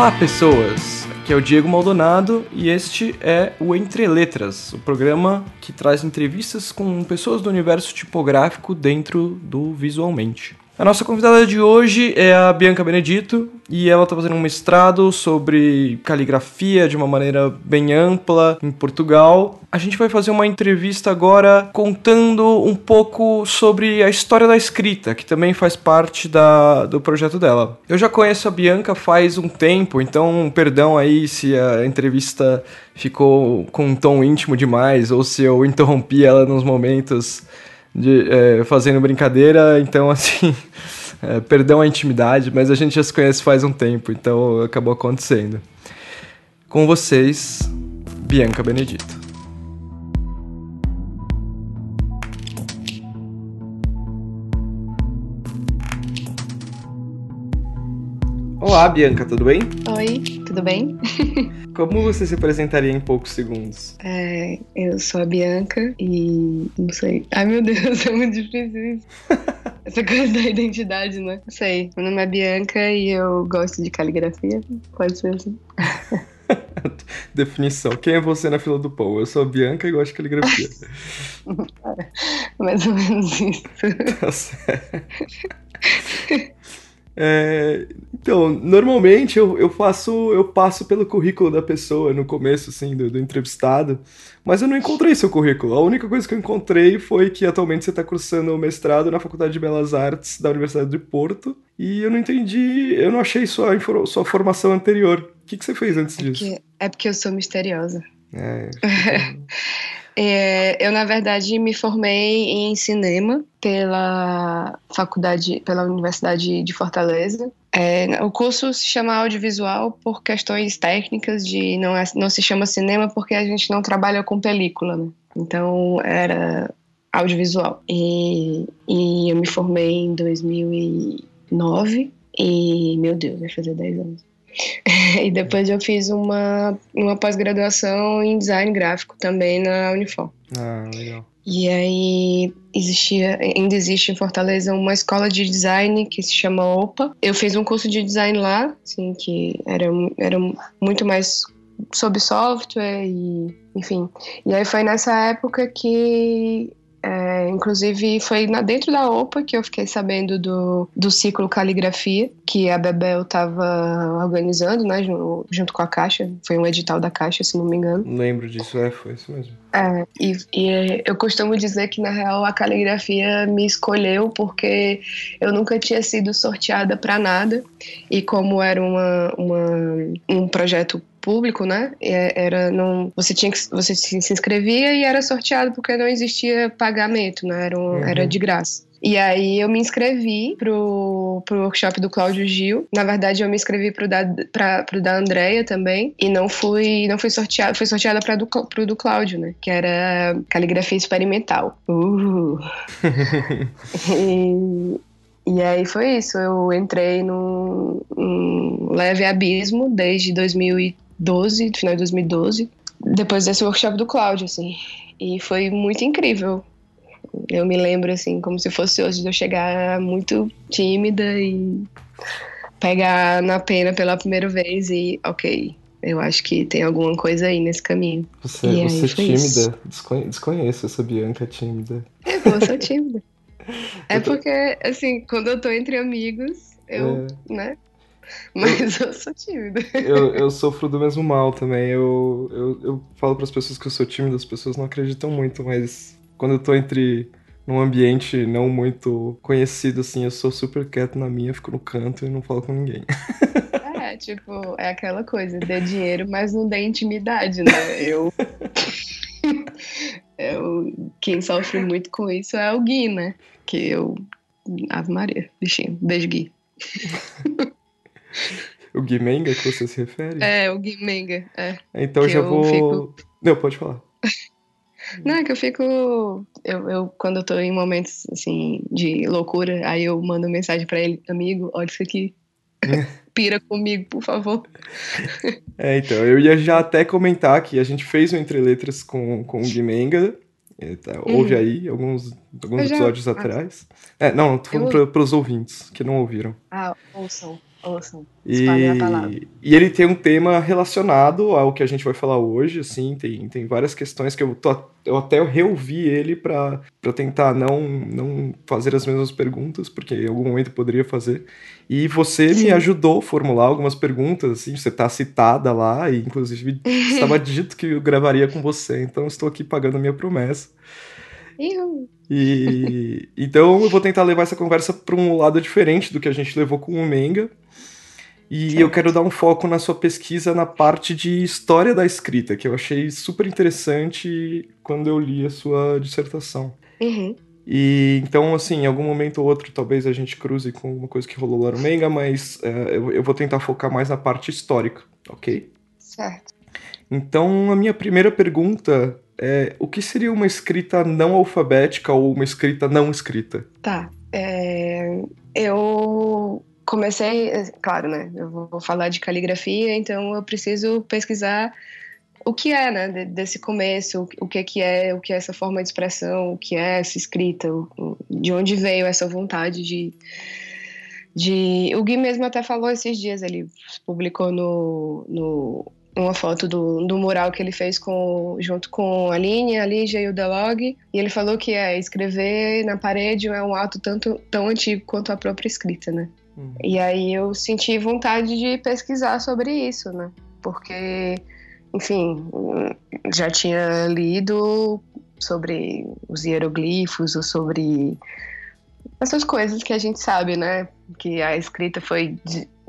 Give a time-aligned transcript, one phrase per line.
[0.00, 1.06] Olá, pessoas!
[1.20, 6.02] Aqui é o Diego Maldonado e este é o Entre Letras, o programa que traz
[6.02, 10.56] entrevistas com pessoas do universo tipográfico dentro do Visualmente.
[10.80, 15.12] A nossa convidada de hoje é a Bianca Benedito e ela está fazendo um mestrado
[15.12, 19.60] sobre caligrafia de uma maneira bem ampla em Portugal.
[19.70, 25.14] A gente vai fazer uma entrevista agora contando um pouco sobre a história da escrita,
[25.14, 27.78] que também faz parte da, do projeto dela.
[27.86, 33.66] Eu já conheço a Bianca faz um tempo, então perdão aí se a entrevista ficou
[33.70, 37.42] com um tom íntimo demais ou se eu interrompi ela nos momentos
[37.94, 40.54] de, é, fazendo brincadeira, então assim,
[41.22, 44.92] é, perdão a intimidade, mas a gente já se conhece faz um tempo, então acabou
[44.92, 45.60] acontecendo.
[46.68, 47.68] Com vocês,
[48.26, 49.29] Bianca Benedito.
[58.70, 59.62] Olá, Bianca, tudo bem?
[59.96, 60.96] Oi, tudo bem?
[61.74, 63.96] Como você se apresentaria em poucos segundos?
[63.98, 67.26] É, eu sou a Bianca e não sei.
[67.32, 69.06] Ai meu Deus, é muito difícil isso.
[69.84, 71.40] Essa coisa da identidade, né?
[71.44, 71.90] Não sei.
[71.96, 74.60] Meu nome é Bianca e eu gosto de caligrafia.
[74.96, 75.58] Pode ser assim.
[77.34, 77.90] Definição.
[77.96, 79.18] Quem é você na fila do pão?
[79.18, 80.68] Eu sou a Bianca e gosto de caligrafia.
[82.56, 83.64] Mais ou menos isso.
[84.20, 85.02] Tá certo.
[87.16, 92.96] É, então, normalmente eu, eu faço, eu passo pelo currículo da pessoa no começo, assim,
[92.96, 93.98] do, do, entrevistado,
[94.44, 95.74] mas eu não encontrei seu currículo.
[95.74, 99.18] A única coisa que eu encontrei foi que atualmente você está cursando o mestrado na
[99.18, 103.46] Faculdade de Belas Artes da Universidade de Porto, e eu não entendi, eu não achei
[103.46, 105.32] sua, sua formação anterior.
[105.42, 106.44] O que, que você fez antes é disso?
[106.44, 108.02] Porque, é porque eu sou misteriosa.
[108.32, 108.70] É,
[110.22, 117.50] É, eu, na verdade, me formei em cinema pela faculdade, pela Universidade de Fortaleza.
[117.74, 122.66] É, o curso se chama audiovisual por questões técnicas de não, é, não se chama
[122.66, 125.08] cinema porque a gente não trabalha com película, né?
[125.34, 126.70] Então era
[127.10, 127.82] audiovisual.
[127.88, 134.29] E, e eu me formei em 2009 e, meu Deus, vai fazer 10 anos.
[135.22, 140.30] e depois eu fiz uma, uma pós-graduação em design gráfico também na Unifor.
[140.56, 141.24] Ah, legal.
[141.46, 147.16] E aí existia, ainda existe em Fortaleza uma escola de design que se chama OPA.
[147.22, 149.86] Eu fiz um curso de design lá, assim, que era,
[150.18, 150.38] era
[150.80, 151.42] muito mais
[151.92, 154.08] sobre software e, enfim.
[154.44, 156.70] E aí foi nessa época que
[157.02, 162.30] é, inclusive, foi na, dentro da OPA que eu fiquei sabendo do, do ciclo Caligrafia,
[162.46, 165.02] que a Bebel estava organizando, né,
[165.50, 166.30] junto com a Caixa.
[166.46, 168.04] Foi um edital da Caixa, se não me engano.
[168.06, 169.52] Lembro disso, é, foi isso mesmo.
[169.72, 175.00] É, e, e eu costumo dizer que, na real, a caligrafia me escolheu porque
[175.40, 177.62] eu nunca tinha sido sorteada para nada.
[178.10, 179.66] E como era uma, uma,
[180.28, 181.92] um projeto público, né?
[182.00, 187.46] Era não, você tinha que você se inscrevia e era sorteado porque não existia pagamento,
[187.46, 187.66] né?
[187.66, 188.04] Era, um, uhum.
[188.04, 188.90] era de graça.
[189.02, 192.86] E aí eu me inscrevi pro, pro workshop do Cláudio Gil.
[192.94, 196.14] Na verdade, eu me inscrevi pro da, pra, pro da Andrea também.
[196.18, 199.54] E não fui, não fui sorteada, foi sorteada pra do, pro do Cláudio, né?
[199.60, 201.78] Que era caligrafia experimental.
[201.88, 202.58] Uh!
[204.14, 205.00] e,
[205.46, 206.36] e aí foi isso.
[206.36, 210.30] Eu entrei num, num leve abismo desde
[211.20, 212.68] 2012, final de 2012.
[213.00, 214.76] Depois desse workshop do Cláudio, assim.
[215.18, 216.64] E foi muito incrível
[217.48, 221.82] eu me lembro, assim, como se fosse hoje, de eu chegar muito tímida e
[222.78, 227.60] pegar na pena pela primeira vez e, ok, eu acho que tem alguma coisa aí
[227.60, 228.26] nesse caminho.
[228.42, 229.78] Você, e você é tímida?
[229.84, 232.04] Desconhe desconheço essa Bianca tímida.
[232.24, 233.22] É, eu sou tímida.
[234.08, 237.52] é porque, assim, quando eu tô entre amigos, eu, é.
[237.52, 237.76] né?
[238.54, 239.80] Mas eu, eu sou tímida.
[239.94, 241.90] Eu, eu sofro do mesmo mal também.
[241.90, 245.30] Eu, eu, eu falo para as pessoas que eu sou tímida, as pessoas não acreditam
[245.30, 247.30] muito, mas quando eu tô entre
[247.66, 252.26] num ambiente não muito conhecido, assim, eu sou super quieto na minha, fico no canto
[252.26, 253.04] e não falo com ninguém.
[254.00, 258.02] É, tipo, é aquela coisa, dê dinheiro, mas não dê intimidade, né?
[258.02, 258.32] Eu.
[260.38, 263.34] eu quem sofre muito com isso é o Gui, né?
[263.66, 264.16] Que eu.
[264.88, 265.98] Ave Maria, bichinho.
[266.00, 266.50] Beijo, Gui.
[268.94, 270.42] o Gui Menga que você se refere?
[270.42, 271.78] É, o Gui Menga, é.
[271.94, 272.64] Então já vou.
[272.64, 273.16] Fico...
[273.42, 274.00] Não, pode falar.
[275.24, 275.82] Não, é que eu fico.
[276.62, 281.00] Eu, eu, quando eu tô em momentos assim de loucura, aí eu mando mensagem para
[281.00, 282.34] ele, amigo, olha isso aqui.
[283.34, 284.62] Pira comigo, por favor.
[285.78, 289.44] É, então, eu ia já até comentar que a gente fez um Entre Letras com,
[289.44, 290.36] com o Guimenga.
[291.02, 291.60] Tá, houve uhum.
[291.60, 292.32] aí alguns,
[292.62, 293.86] alguns episódios atrás.
[294.18, 295.06] É, não, tô falando eu...
[295.06, 296.56] para os ouvintes que não ouviram.
[296.70, 297.58] Ah, ouçam.
[297.82, 299.40] Ouçam, espalhem a palavra.
[299.62, 303.48] E ele tem um tema relacionado ao que a gente vai falar hoje, assim, tem,
[303.48, 306.80] tem várias questões que eu, tô, eu até reouvi ele para
[307.14, 311.44] tentar não, não fazer as mesmas perguntas, porque em algum momento eu poderia fazer.
[311.88, 312.64] E você Sim.
[312.64, 317.76] me ajudou a formular algumas perguntas, assim, você tá citada lá, e inclusive estava dito
[317.76, 320.68] que eu gravaria com você, então estou aqui pagando a minha promessa.
[322.30, 326.32] E então eu vou tentar levar essa conversa para um lado diferente do que a
[326.32, 327.50] gente levou com o Menga.
[328.50, 328.80] E certo.
[328.80, 332.66] eu quero dar um foco na sua pesquisa na parte de história da escrita, que
[332.66, 336.74] eu achei super interessante quando eu li a sua dissertação.
[337.00, 337.36] Uhum.
[337.64, 341.28] E então, assim, em algum momento ou outro, talvez a gente cruze com alguma coisa
[341.28, 344.50] que rolou lá no Menga, mas é, eu, eu vou tentar focar mais na parte
[344.50, 345.70] histórica, ok?
[345.96, 346.52] Certo.
[347.08, 352.44] Então, a minha primeira pergunta é, o que seria uma escrita não alfabética ou uma
[352.44, 353.64] escrita não escrita?
[353.80, 354.10] Tá.
[354.30, 355.22] É,
[355.54, 357.50] eu comecei,
[357.80, 358.30] claro, né?
[358.34, 361.72] Eu vou falar de caligrafia, então eu preciso pesquisar
[362.44, 365.52] o que é, né, desse começo, o que é que é, o que é essa
[365.52, 367.68] forma de expressão, o que é essa escrita,
[368.30, 370.12] de onde veio essa vontade de,
[371.34, 371.92] de...
[371.96, 373.68] O Gui mesmo até falou esses dias, ele
[374.04, 379.36] publicou no, no uma foto do, do mural que ele fez com, junto com a
[379.36, 383.62] Aline, a Lígia e o Delog, e ele falou que é, escrever na parede é
[383.62, 386.28] um ato tanto, tão antigo quanto a própria escrita, né?
[386.56, 386.74] Uhum.
[386.82, 390.30] E aí eu senti vontade de pesquisar sobre isso, né?
[390.60, 391.36] Porque,
[391.94, 392.44] enfim,
[393.34, 395.00] já tinha lido
[395.38, 398.18] sobre os hieroglifos ou sobre
[399.20, 400.88] essas coisas que a gente sabe, né?
[401.18, 402.38] Que a escrita foi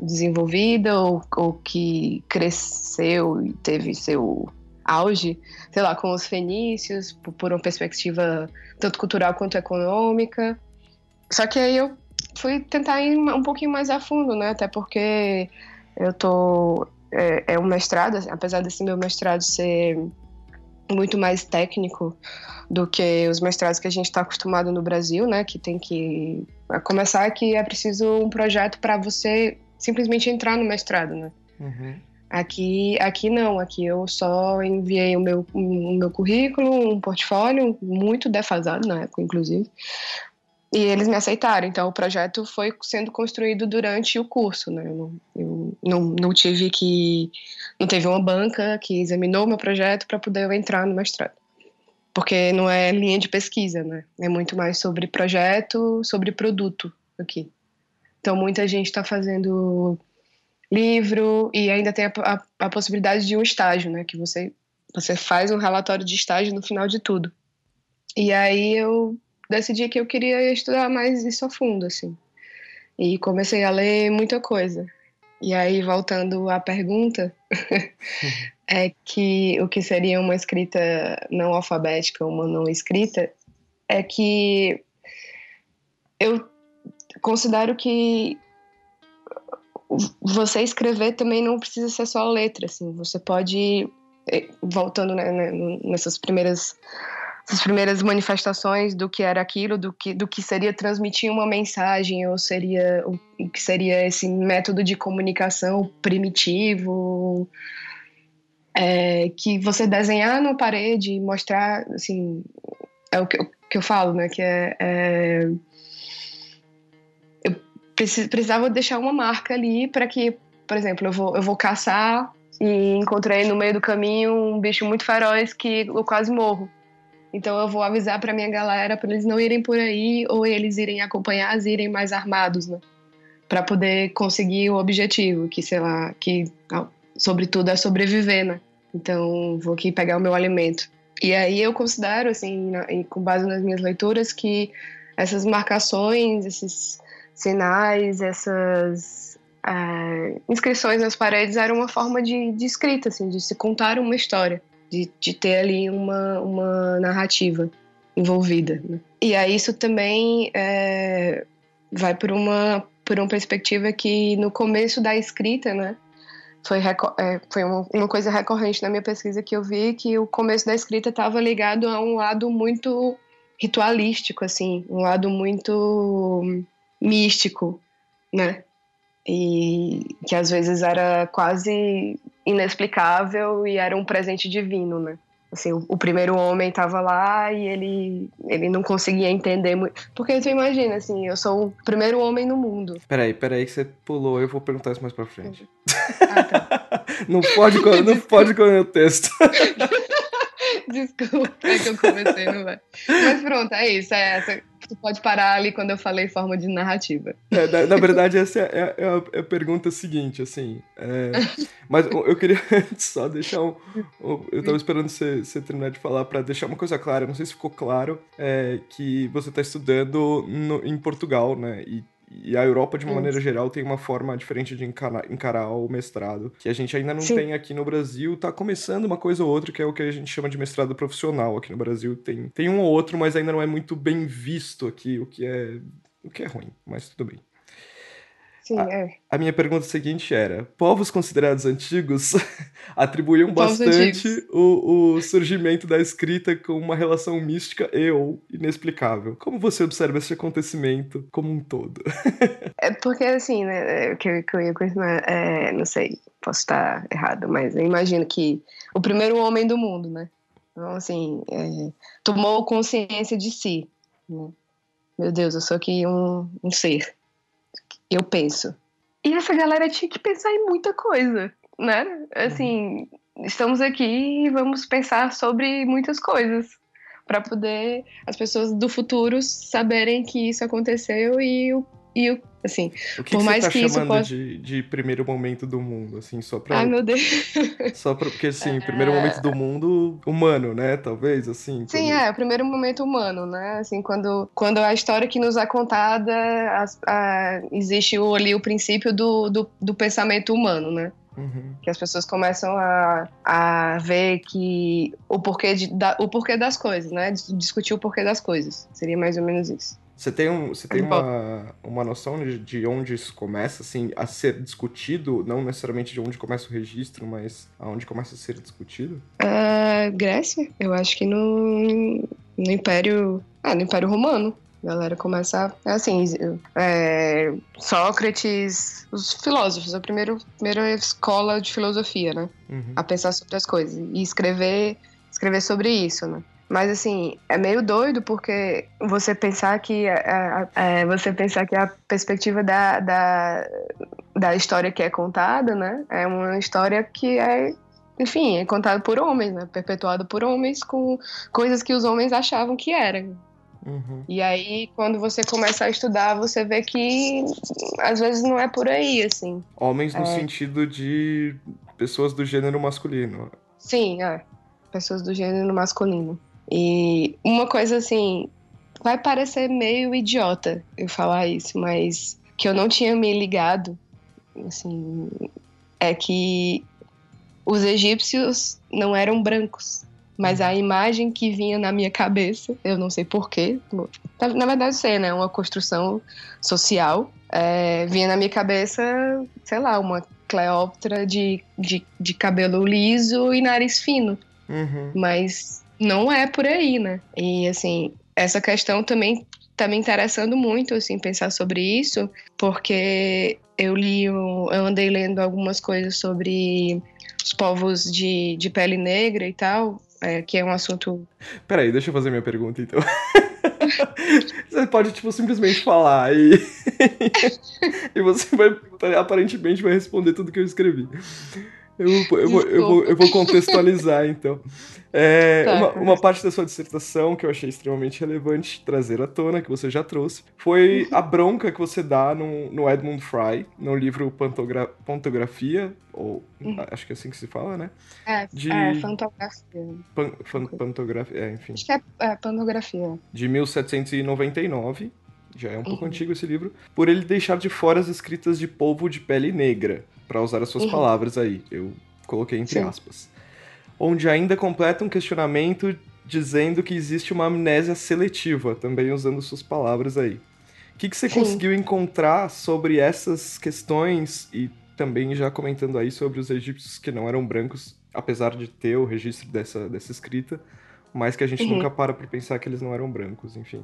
[0.02, 4.50] desenvolvida ou, ou que cresceu e teve seu
[4.84, 5.40] auge,
[5.72, 8.50] sei lá, com os fenícios, por, uma perspectiva
[8.80, 10.60] tanto cultural quanto econômica.
[11.32, 11.92] Só que aí eu
[12.36, 14.50] fui tentar ir um pouquinho mais a fundo, né?
[14.50, 15.50] Até porque
[15.96, 16.88] eu tô.
[17.12, 19.98] É, é um mestrado, apesar desse meu mestrado ser
[20.90, 22.16] muito mais técnico
[22.70, 25.44] do que os mestrados que a gente está acostumado no Brasil, né?
[25.44, 26.46] Que tem que
[26.84, 31.32] começar que é preciso um projeto para você simplesmente entrar no mestrado, né?
[31.60, 31.96] Uhum.
[32.30, 38.30] Aqui, aqui não, aqui eu só enviei o meu, o meu currículo, um portfólio muito
[38.30, 39.70] defasado na época, inclusive,
[40.72, 41.68] e eles me aceitaram.
[41.68, 44.84] Então o projeto foi sendo construído durante o curso, né?
[44.86, 47.30] Eu não, eu não, não tive que,
[47.78, 51.34] não teve uma banca que examinou o meu projeto para poder eu entrar no mestrado
[52.14, 54.04] porque não é linha de pesquisa, né?
[54.20, 57.50] É muito mais sobre projeto, sobre produto aqui.
[58.22, 60.00] Então, muita gente está fazendo
[60.72, 64.06] livro e ainda tem a, a, a, possibilidade de um estágio, né?
[64.06, 64.54] Que você,
[64.94, 67.32] você faz um relatório de estágio no final de tudo.
[68.16, 69.18] E aí eu
[69.50, 72.16] decidi que eu queria estudar mais isso a fundo, assim.
[72.98, 74.86] E comecei a ler muita coisa.
[75.42, 77.36] E aí, voltando à pergunta,
[78.70, 80.80] é que o que seria uma escrita
[81.32, 83.32] não alfabética, uma não escrita,
[83.90, 84.84] é que
[86.20, 86.48] eu
[87.20, 88.38] considero que
[90.22, 93.90] você escrever também não precisa ser só letra, assim, você pode
[94.32, 96.78] eh, voltando né, né nessas primeiras
[97.48, 102.28] essas primeiras manifestações do que era aquilo, do que, do que seria transmitir uma mensagem,
[102.28, 107.50] ou seria o que seria esse método de comunicação primitivo,
[108.78, 112.44] é, que você desenhar na parede mostrar, assim,
[113.12, 115.60] é o que, o que eu falo, né, que é, é eu
[117.96, 120.36] precisava deixar uma marca ali para que,
[120.68, 124.86] por exemplo, eu vou, eu vou caçar e encontrei no meio do caminho um bicho
[124.86, 126.70] muito feroz que eu quase morro.
[127.34, 130.78] Então eu vou avisar para minha galera para eles não irem por aí ou eles
[130.78, 132.80] irem acompanhar, irem mais armados, né?
[133.48, 136.46] Para poder conseguir o objetivo, que sei lá, que
[137.18, 138.60] sobretudo é sobreviver, né?
[138.94, 140.90] Então vou aqui pegar o meu alimento.
[141.22, 144.72] E aí eu considero assim, na, com base nas minhas leituras, que
[145.16, 147.00] essas marcações, esses
[147.42, 153.56] sinais, essas é, inscrições nas paredes eram uma forma de, de escrita, assim, de se
[153.56, 157.70] contar uma história de, de ter ali uma, uma narrativa
[158.16, 158.82] envolvida.
[158.84, 159.00] Né?
[159.22, 161.46] E aí isso também é,
[161.92, 165.96] vai por uma, por uma perspectiva que no começo da escrita, né,
[166.66, 170.28] foi, é, foi uma, uma, coisa recorrente na minha pesquisa que eu vi que o
[170.28, 173.18] começo da escrita estava ligado a um lado muito
[173.60, 176.64] ritualístico, assim, um lado muito
[177.02, 177.82] místico,
[178.32, 178.64] né?
[179.28, 185.18] E que às vezes era quase inexplicável e era um presente divino, né?
[185.52, 190.10] Assim, o, o primeiro homem estava lá e ele, ele não conseguia entender muito.
[190.16, 192.98] Porque tu imagina, assim, eu sou o primeiro homem no mundo.
[193.08, 195.68] Peraí, peraí que você pulou, eu vou perguntar isso mais pra frente.
[196.22, 197.06] Ah, tá.
[197.28, 199.30] não pode, não pode correr o texto.
[200.88, 202.80] Desculpa, é que eu comecei, não vai.
[203.08, 204.62] Mas pronto, é isso, é essa.
[204.88, 207.36] Tu pode parar ali quando eu falei forma de narrativa.
[207.52, 210.82] É, na, na, verdade, essa é, é, é, a, é, a, pergunta seguinte, assim.
[210.98, 211.32] É,
[211.88, 212.60] mas eu queria
[212.98, 213.76] só deixar um.
[214.20, 217.28] um eu tava esperando você, você terminar de falar para deixar uma coisa clara.
[217.28, 221.84] Não sei se ficou claro é, que você está estudando no, em Portugal, né?
[221.86, 222.04] E
[222.44, 225.90] e a Europa, de uma maneira geral, tem uma forma diferente de encarar, encarar o
[225.90, 227.36] mestrado, que a gente ainda não Sim.
[227.36, 228.38] tem aqui no Brasil.
[228.38, 230.96] Tá começando uma coisa ou outra, que é o que a gente chama de mestrado
[230.96, 232.16] profissional aqui no Brasil.
[232.16, 235.46] Tem, tem um ou outro, mas ainda não é muito bem visto aqui, o que
[235.46, 235.80] é,
[236.24, 237.40] o que é ruim, mas tudo bem.
[238.64, 239.16] Sim, a, é.
[239.30, 242.34] A minha pergunta seguinte era: povos considerados antigos
[242.96, 249.36] atribuíam povos bastante o, o, surgimento da escrita com uma relação mística e ou inexplicável.
[249.36, 252.02] Como você observa esse acontecimento como um todo?
[252.78, 257.08] é porque, assim, né, que eu, que eu ia continuar, é, não sei, posso estar
[257.12, 258.62] errado, mas eu imagino que
[258.94, 260.30] o primeiro homem do mundo, né?
[260.72, 261.92] Então, assim, é,
[262.24, 263.90] tomou consciência de si.
[264.30, 264.50] Né?
[265.18, 267.14] Meu Deus, eu sou aqui um, um ser
[268.16, 268.76] eu penso.
[269.24, 272.26] E essa galera tinha que pensar em muita coisa, né?
[272.36, 273.08] Assim,
[273.46, 276.80] estamos aqui e vamos pensar sobre muitas coisas
[277.26, 282.30] para poder as pessoas do futuro saberem que isso aconteceu e o e
[282.64, 282.88] assim,
[283.18, 284.24] o que por que mais você tá que chamando isso possa...
[284.24, 286.80] de, de primeiro momento do mundo, assim, só pra...
[286.80, 287.22] Ai, meu Deus.
[287.94, 288.80] Só pra, porque, assim, é...
[288.86, 291.86] primeiro momento do mundo humano, né, talvez, assim.
[291.88, 292.20] Sim, quando...
[292.20, 296.34] é, o primeiro momento humano, né, assim, quando, quando a história que nos é contada,
[296.34, 301.12] a, a, existe o, ali o princípio do, do, do pensamento humano, né.
[301.38, 301.76] Uhum.
[301.82, 306.76] Que as pessoas começam a, a ver que o porquê, de, da, o porquê das
[306.76, 307.32] coisas, né?
[307.32, 308.88] Discutir o porquê das coisas.
[308.92, 309.98] Seria mais ou menos isso.
[310.22, 314.28] Você tem, um, você tem uma, uma noção de, de onde isso começa, assim, a
[314.28, 315.44] ser discutido?
[315.48, 319.20] Não necessariamente de onde começa o registro, mas aonde começa a ser discutido?
[319.42, 322.24] Uh, Grécia, eu acho que no,
[322.56, 323.44] no Império...
[323.64, 324.56] Ah, no Império Romano.
[324.84, 326.24] A galera começa a, é assim,
[326.76, 332.50] é, Sócrates, os filósofos, a primeira, primeira escola de filosofia, né?
[332.70, 332.94] Uhum.
[332.96, 334.98] A pensar sobre as coisas e escrever,
[335.32, 336.44] escrever sobre isso, né?
[336.72, 341.76] Mas assim, é meio doido porque você pensar que a, a, é, você pensar que
[341.76, 343.68] a perspectiva da, da,
[344.34, 346.06] da história que é contada, né?
[346.10, 347.74] É uma história que é
[348.18, 349.68] enfim, é contada por homens, né?
[349.70, 351.20] Perpetuada por homens com
[351.52, 353.36] coisas que os homens achavam que eram.
[353.86, 354.24] Uhum.
[354.30, 357.44] E aí, quando você começa a estudar, você vê que
[358.00, 359.62] às vezes não é por aí, assim.
[359.76, 360.26] Homens no é...
[360.26, 361.54] sentido de
[361.98, 363.52] pessoas do gênero masculino.
[363.78, 364.42] Sim, é.
[364.90, 366.40] Pessoas do gênero masculino.
[366.72, 368.48] E uma coisa assim,
[369.04, 373.98] vai parecer meio idiota eu falar isso, mas que eu não tinha me ligado,
[374.66, 375.30] assim,
[376.00, 376.84] é que
[377.66, 380.04] os egípcios não eram brancos.
[380.38, 383.80] Mas a imagem que vinha na minha cabeça, eu não sei porquê,
[384.56, 385.32] na verdade sei, né?
[385.32, 386.20] Uma construção
[386.60, 387.32] social.
[387.52, 389.04] É, vinha na minha cabeça,
[389.64, 394.38] sei lá, uma Cleópatra de, de, de cabelo liso e nariz fino.
[394.68, 395.12] Uhum.
[395.16, 397.22] Mas não é por aí, né?
[397.38, 399.46] E assim, essa questão também
[399.78, 405.80] tá me interessando muito, assim, pensar sobre isso, porque eu li, eu andei lendo algumas
[405.80, 407.02] coisas sobre
[407.44, 411.28] os povos de, de pele negra e tal, é, que é um assunto.
[411.68, 413.00] Peraí, deixa eu fazer minha pergunta então.
[414.70, 416.52] você pode, tipo, simplesmente falar e.
[418.16, 418.76] e você vai,
[419.16, 421.08] aparentemente, vai responder tudo que eu escrevi.
[421.98, 424.60] Eu, eu, vou, eu, vou, eu vou contextualizar, então.
[425.14, 429.28] É, tá, uma, uma, parte da sua dissertação que eu achei extremamente relevante trazer à
[429.28, 433.66] tona, que você já trouxe, foi a bronca que você dá no, no Edmund Fry,
[433.78, 436.78] no livro Pantogra Pantografia, ou uhum.
[436.90, 437.90] acho que é assim que se fala, né?
[438.26, 438.72] É, de...
[438.72, 439.96] é fantografia.
[440.16, 441.74] Pan, fan, pantografia, é, enfim.
[441.74, 443.20] Acho que é, é pantografia.
[443.34, 445.12] De 1799,
[445.58, 446.08] já é um pouco uhum.
[446.08, 450.06] antigo esse livro, por ele deixar de fora as escritas de povo de pele negra,
[450.32, 450.92] para usar as suas uhum.
[450.92, 451.62] palavras aí.
[451.70, 451.92] Eu
[452.26, 452.88] coloquei entre Sim.
[452.88, 453.30] aspas.
[454.00, 455.94] Onde ainda completa um questionamento
[456.26, 460.36] dizendo que existe uma amnésia seletiva, também usando suas palavras aí.
[460.96, 461.42] O que, que você Sim.
[461.42, 467.28] conseguiu encontrar sobre essas questões e também já comentando aí sobre os egípcios que não
[467.28, 470.62] eram brancos, apesar de ter o registro dessa, dessa escrita,
[471.14, 471.76] mas que a gente uhum.
[471.76, 473.84] nunca para para pensar que eles não eram brancos, enfim.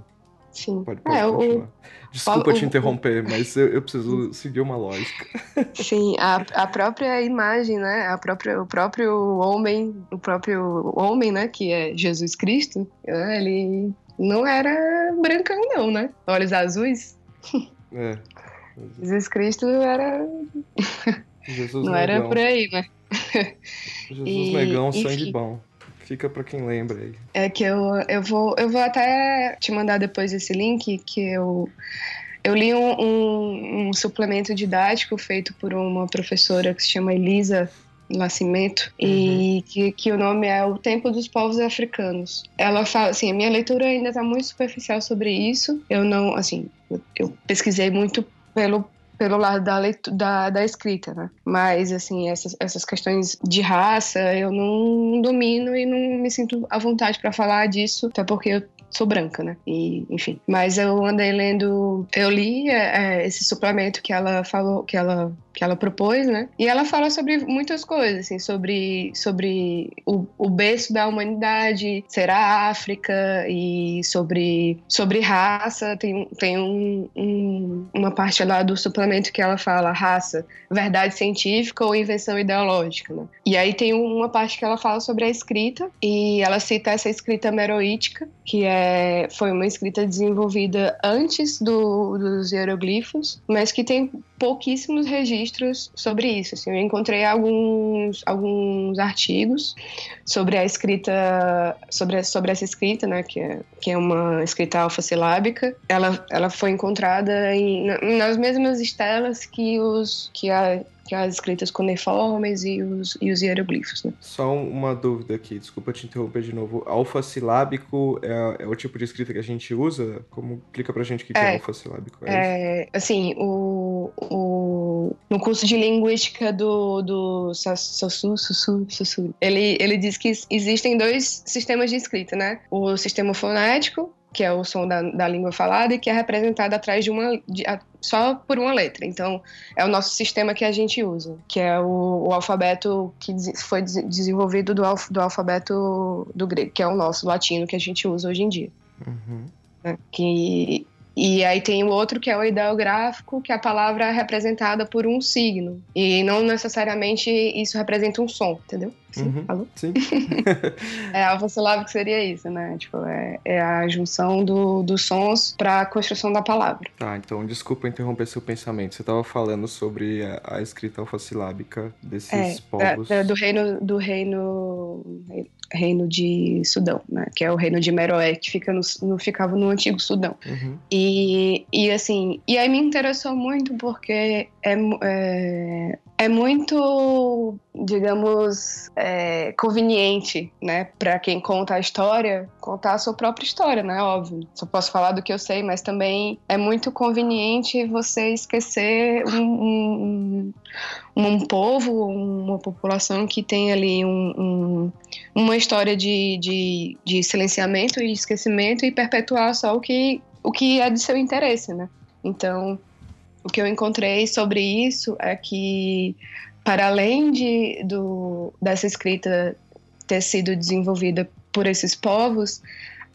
[0.57, 0.83] Sim.
[0.83, 1.67] Pode, pode é, o,
[2.11, 5.25] Desculpa o, te interromper, mas eu, eu, preciso seguir uma lógica.
[5.75, 8.07] Sim, a, a própria imagem, né?
[8.07, 11.47] A própria, o próprio homem, o próprio homem, né?
[11.47, 16.09] Que é Jesus Cristo, né, ele não era brancão, não, né?
[16.25, 17.15] Olhos azuis.
[17.93, 18.17] É.
[18.99, 20.27] Jesus Cristo era.
[21.43, 21.95] Jesus não negão.
[21.95, 22.85] era por aí, né?
[24.09, 25.03] Jesus e, negão, enfim.
[25.03, 25.59] sangue bom.
[26.07, 27.13] Fica para quem lembra aí.
[27.33, 31.69] É que eu, eu, vou, eu vou até te mandar depois esse link que eu.
[32.41, 37.69] Eu li um, um, um suplemento didático feito por uma professora que se chama Elisa
[38.09, 39.07] Nascimento uhum.
[39.09, 42.45] e que, que o nome é O Tempo dos Povos Africanos.
[42.57, 45.83] Ela fala, assim, a minha leitura ainda está muito superficial sobre isso.
[45.89, 49.79] Eu não, assim, eu, eu pesquisei muito pelo pelo lado da,
[50.11, 51.29] da, da escrita, né?
[51.43, 56.77] Mas, assim, essas, essas questões de raça eu não domino e não me sinto à
[56.77, 59.57] vontade para falar disso, até porque eu sou branca, né?
[59.65, 60.39] E, enfim.
[60.47, 65.31] Mas eu andei lendo, eu li é, é, esse suplemento que ela falou, que ela
[65.57, 66.49] que ela propôs, né?
[66.59, 72.29] E ela fala sobre muitas coisas, assim, sobre, sobre o, o berço da humanidade, ser
[72.29, 75.97] a África, e sobre, sobre raça.
[75.97, 81.83] Tem, tem um, um, uma parte lá do suplemento que ela fala raça, verdade científica
[81.83, 83.25] ou invenção ideológica, né?
[83.43, 87.09] E aí tem uma parte que ela fala sobre a escrita, e ela cita essa
[87.09, 94.11] escrita meroítica, que é, foi uma escrita desenvolvida antes do, dos hieroglifos, mas que tem
[94.37, 96.55] pouquíssimos registros sobre isso.
[96.55, 99.75] Assim, eu encontrei alguns, alguns artigos
[100.25, 105.75] sobre a escrita, sobre, sobre essa escrita, né, que é, que é uma escrita alfa-silábica.
[105.89, 111.71] Ela, ela foi encontrada em, nas mesmas estelas que, os, que a que as escritas
[111.71, 114.03] cuneiformes e os, e os hieroglifos.
[114.03, 114.13] Né?
[114.19, 116.83] Só uma dúvida aqui, desculpa te interromper de novo.
[116.85, 120.21] Alfa-silábico é, é, o tipo de escrita que a gente usa?
[120.29, 122.17] Como explica pra gente o que é, é alfa-silábico?
[122.25, 123.86] É, é assim, o,
[124.17, 130.97] o, no curso de linguística do, do Sossu, Sussu, Sussu, ele, ele diz que existem
[130.97, 132.59] dois sistemas de escrita, né?
[132.69, 136.75] O sistema fonético, que é o som da, da língua falada e que é representado
[136.75, 139.05] atrás de uma de, a, só por uma letra.
[139.05, 139.41] Então,
[139.75, 143.81] é o nosso sistema que a gente usa, que é o, o alfabeto que foi
[143.81, 148.07] desenvolvido do, alf, do alfabeto do grego, que é o nosso latino que a gente
[148.07, 148.69] usa hoje em dia.
[149.05, 149.45] Uhum.
[149.83, 150.85] É, que
[151.19, 155.07] e aí tem o outro que é o ideográfico, que a palavra é representada por
[155.07, 155.81] um signo.
[155.95, 158.93] E não necessariamente isso representa um som, entendeu?
[159.11, 159.67] Sim, uhum, falou?
[159.75, 159.93] Sim.
[161.13, 162.75] é, alfa-silábico seria isso, né?
[162.77, 166.89] Tipo, é, é a junção do, dos sons para a construção da palavra.
[166.97, 168.95] Tá, então desculpa interromper seu pensamento.
[168.95, 173.07] Você estava falando sobre a, a escrita alfa-silábica desses é, povos.
[173.07, 175.03] Da, do reino do reino
[175.71, 177.25] reino de Sudão, né?
[177.35, 180.35] Que é o reino de Meroé, que fica no, no ficava no antigo Sudão.
[180.45, 180.77] Uhum.
[180.91, 189.51] E, e assim, e aí me interessou muito porque é, é, é muito, digamos, é,
[189.51, 194.47] conveniente, né, para quem conta a história, contar a sua própria história, né, óbvio.
[194.55, 199.41] Só posso falar do que eu sei, mas também é muito conveniente você esquecer um,
[199.41, 200.53] um,
[201.15, 204.91] um povo, uma população que tem ali um, um,
[205.35, 210.81] uma história de, de, de silenciamento e esquecimento e perpetuar só o que, o que
[210.81, 211.87] é de seu interesse, né.
[212.23, 212.79] Então,
[213.47, 216.13] o que eu encontrei sobre isso é que,
[216.65, 219.55] para além de, do, dessa escrita
[220.05, 222.61] ter sido desenvolvida por esses povos,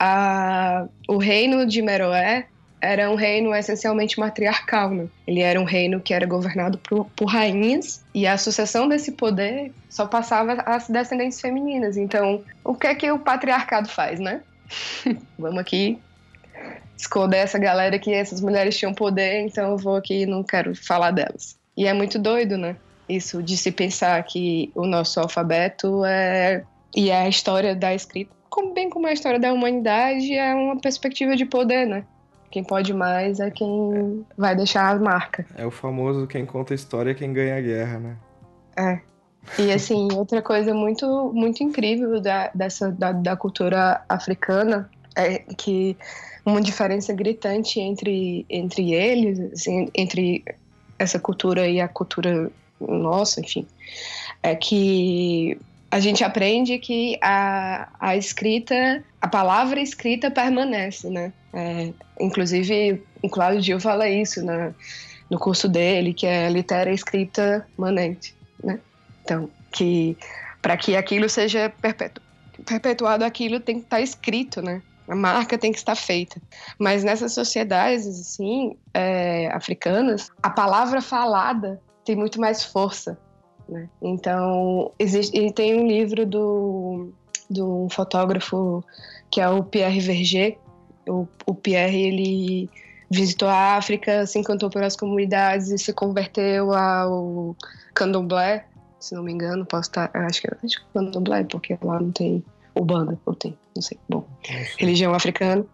[0.01, 2.47] a, o reino de Meroé
[2.81, 4.90] era um reino essencialmente matriarcal.
[4.90, 5.07] Né?
[5.27, 9.71] Ele era um reino que era governado por, por rainhas e a sucessão desse poder
[9.90, 11.99] só passava às descendentes femininas.
[11.99, 14.40] Então, o que é que o patriarcado faz, né?
[15.38, 16.01] Vamos aqui
[16.96, 20.75] esconder essa galera que essas mulheres tinham poder, então eu vou aqui e não quero
[20.75, 21.59] falar delas.
[21.77, 22.77] E é muito doido, né?
[23.09, 28.31] Isso de se pensar que o nosso alfabeto é e é a história da escrita,
[28.48, 32.05] como bem como a história da humanidade, é uma perspectiva de poder, né?
[32.51, 35.46] Quem pode mais é quem vai deixar a marca.
[35.57, 38.16] É o famoso quem conta a história é quem ganha a guerra, né?
[38.77, 39.01] É.
[39.59, 45.96] E assim, outra coisa muito muito incrível da, dessa da, da cultura africana é que
[46.44, 50.44] uma diferença gritante entre, entre eles, assim, entre
[50.98, 53.66] essa cultura e a cultura nossa, enfim,
[54.42, 55.57] é que
[55.90, 61.33] a gente aprende que a, a escrita, a palavra escrita permanece, né?
[61.53, 64.72] É, inclusive, o Cláudio Gil fala isso na,
[65.31, 68.81] no curso dele, que é litera escrita manente, né?
[69.22, 70.16] Então, que
[70.62, 72.22] para que aquilo seja perpetu,
[72.64, 74.81] perpetuado, aquilo tem que estar tá escrito, né?
[75.12, 76.40] A marca tem que estar feita.
[76.79, 83.18] Mas nessas sociedades, assim, é, africanas, a palavra falada tem muito mais força.
[83.68, 83.90] Né?
[84.01, 87.12] Então, existe, tem um livro do,
[87.51, 88.83] do fotógrafo
[89.31, 90.59] que é o Pierre Verger.
[91.07, 92.70] O, o Pierre, ele
[93.11, 97.55] visitou a África, se encantou pelas comunidades e se converteu ao
[97.92, 98.64] candomblé,
[98.98, 102.42] se não me engano, posso estar, acho que, que é candomblé, porque lá não tem
[102.74, 104.24] Ubanda, ou tem, não sei, bom,
[104.78, 105.64] religião africana.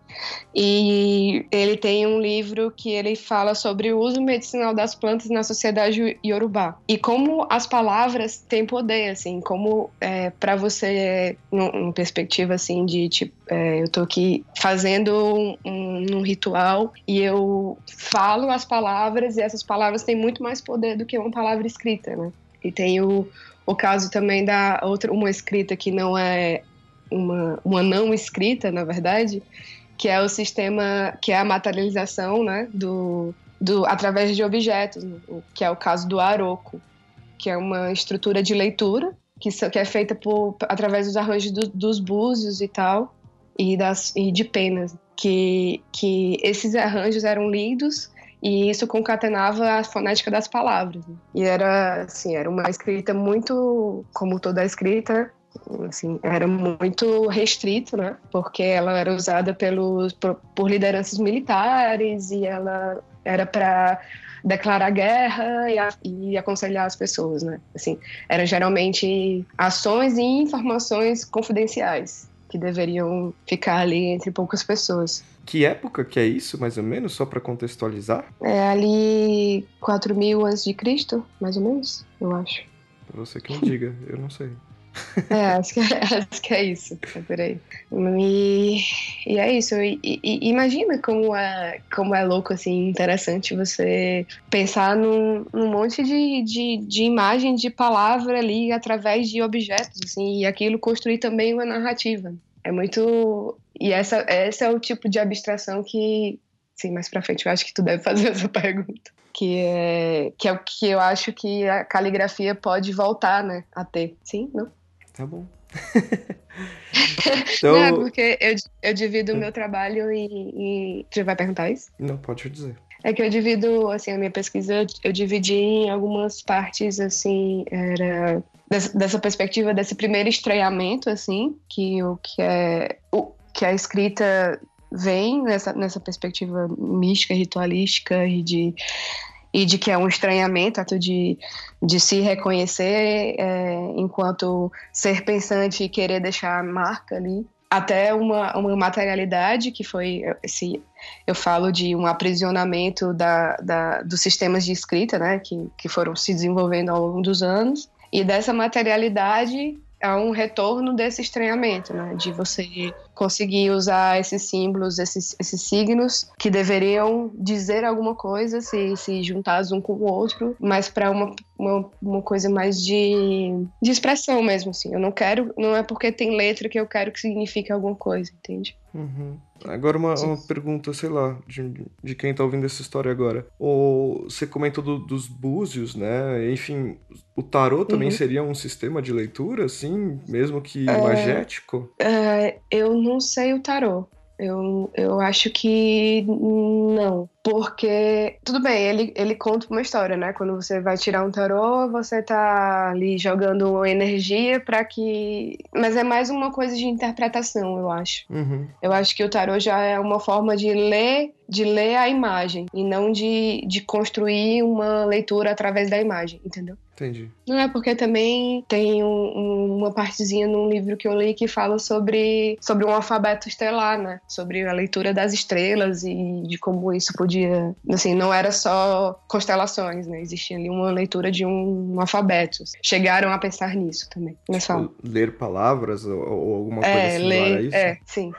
[0.54, 5.42] E ele tem um livro que ele fala sobre o uso medicinal das plantas na
[5.42, 6.76] sociedade iorubá.
[6.88, 13.08] E como as palavras têm poder, assim, como é, para você, numa perspectiva assim de,
[13.08, 19.40] tipo, é, eu tô aqui fazendo um, um, ritual e eu falo as palavras e
[19.40, 22.32] essas palavras têm muito mais poder do que uma palavra escrita, né?
[22.62, 23.26] E tem o,
[23.64, 26.62] o caso também da outra, uma escrita que não é
[27.11, 29.42] uma, uma não escrita, na verdade,
[29.97, 35.18] que é o sistema, que é a materialização, né, do, do através de objetos, né,
[35.55, 36.81] que é o caso do aroco,
[37.38, 41.68] que é uma estrutura de leitura que, que é feita por, através dos arranjos do,
[41.68, 43.14] dos búzios e tal,
[43.59, 49.85] e, das, e de penas, que, que esses arranjos eram lidos e isso concatenava a
[49.85, 51.05] fonética das palavras.
[51.07, 51.16] Né?
[51.35, 55.33] E era, assim, era uma escrita muito, como toda escrita,
[55.88, 58.16] assim, era muito restrito, né?
[58.31, 64.01] Porque ela era usada pelos, por, por lideranças militares e ela era para
[64.44, 67.61] declarar guerra e, a, e, aconselhar as pessoas, né?
[67.75, 75.23] Assim, eram geralmente ações e informações confidenciais que deveriam ficar ali entre poucas pessoas.
[75.44, 78.25] Que época que é isso, mais ou menos, só para contextualizar?
[78.42, 82.62] É ali 4 mil antes de Cristo, mais ou menos, eu acho.
[83.14, 84.51] Você que me diga, eu não sei.
[85.30, 86.98] É, acho que, é, acho que é isso.
[87.14, 87.61] É por aí.
[87.92, 88.80] E,
[89.26, 89.74] e é isso.
[89.76, 96.02] E, e, imagina como é, como é louco, assim, interessante você pensar num, num monte
[96.02, 101.52] de, de, de imagem, de palavra ali através de objetos, assim, e aquilo construir também
[101.52, 102.34] uma narrativa.
[102.64, 103.58] É muito.
[103.78, 106.38] E essa, esse é o tipo de abstração que,
[106.74, 110.48] sim, mais pra frente eu acho que tu deve fazer essa pergunta que é, que
[110.48, 114.16] é o que eu acho que a caligrafia pode voltar, né, a ter.
[114.24, 114.68] Sim, não?
[115.18, 115.44] Tá bom.
[117.59, 117.72] então...
[117.72, 121.07] Não, é porque eu, eu divido o meu trabalho e, e.
[121.11, 121.90] Você vai perguntar isso?
[121.98, 122.76] Não, pode dizer.
[123.02, 128.40] É que eu divido, assim, a minha pesquisa eu dividi em algumas partes, assim, era
[128.70, 134.61] dessa, dessa perspectiva desse primeiro estranhamento, assim, que o que é o que a escrita
[134.92, 138.74] vem nessa, nessa perspectiva mística, ritualística e de
[139.52, 141.38] e de que é um estranhamento, ato de,
[141.82, 148.76] de se reconhecer é, enquanto ser pensante e querer deixar marca ali, até uma, uma
[148.76, 150.82] materialidade que foi esse
[151.26, 156.16] eu falo de um aprisionamento da, da, dos sistemas de escrita, né, que, que foram
[156.16, 162.14] se desenvolvendo ao longo dos anos, e dessa materialidade é um retorno desse estranhamento, né?
[162.14, 168.96] De você conseguir usar esses símbolos, esses, esses signos que deveriam dizer alguma coisa, se,
[168.96, 173.50] se juntados um com o outro, mas para uma, uma, uma, coisa mais de,
[173.82, 174.92] de expressão mesmo, assim.
[174.92, 178.30] Eu não quero, não é porque tem letra que eu quero que signifique alguma coisa,
[178.32, 178.76] entende?
[178.98, 179.38] Uhum.
[179.64, 183.46] Agora uma, uma, pergunta, sei lá, de, de quem tá ouvindo essa história agora.
[183.58, 186.50] O, você comentou do, dos búzios, né?
[186.50, 186.96] Enfim,
[187.37, 188.14] o tarô também uhum.
[188.16, 191.92] seria um sistema de leitura, assim, mesmo que é, magético?
[191.98, 194.08] É, eu não sei o tarô.
[194.38, 197.28] Eu, eu acho que não.
[197.42, 200.33] Porque, tudo bem, ele, ele conta uma história, né?
[200.33, 205.59] Quando você vai tirar um tarô, você tá ali jogando energia para que.
[205.74, 208.24] Mas é mais uma coisa de interpretação, eu acho.
[208.29, 208.66] Uhum.
[208.83, 212.66] Eu acho que o tarô já é uma forma de ler de ler a imagem
[212.74, 216.77] e não de, de construir uma leitura através da imagem, entendeu?
[216.92, 217.31] Entendi.
[217.46, 221.46] Não é porque também tem um, um, uma partezinha num livro que eu li que
[221.46, 224.20] fala sobre, sobre um alfabeto estelar, né?
[224.27, 227.38] Sobre a leitura das estrelas e de como isso podia.
[227.90, 230.20] Assim, não era só constelações, né?
[230.20, 232.64] Existia ali uma leitura de um, um alfabeto.
[232.83, 234.37] Chegaram a pensar nisso também.
[234.51, 237.77] Tipo, ler palavras ou, ou alguma coisa é, similar ler, a isso?
[237.77, 238.33] É, sim.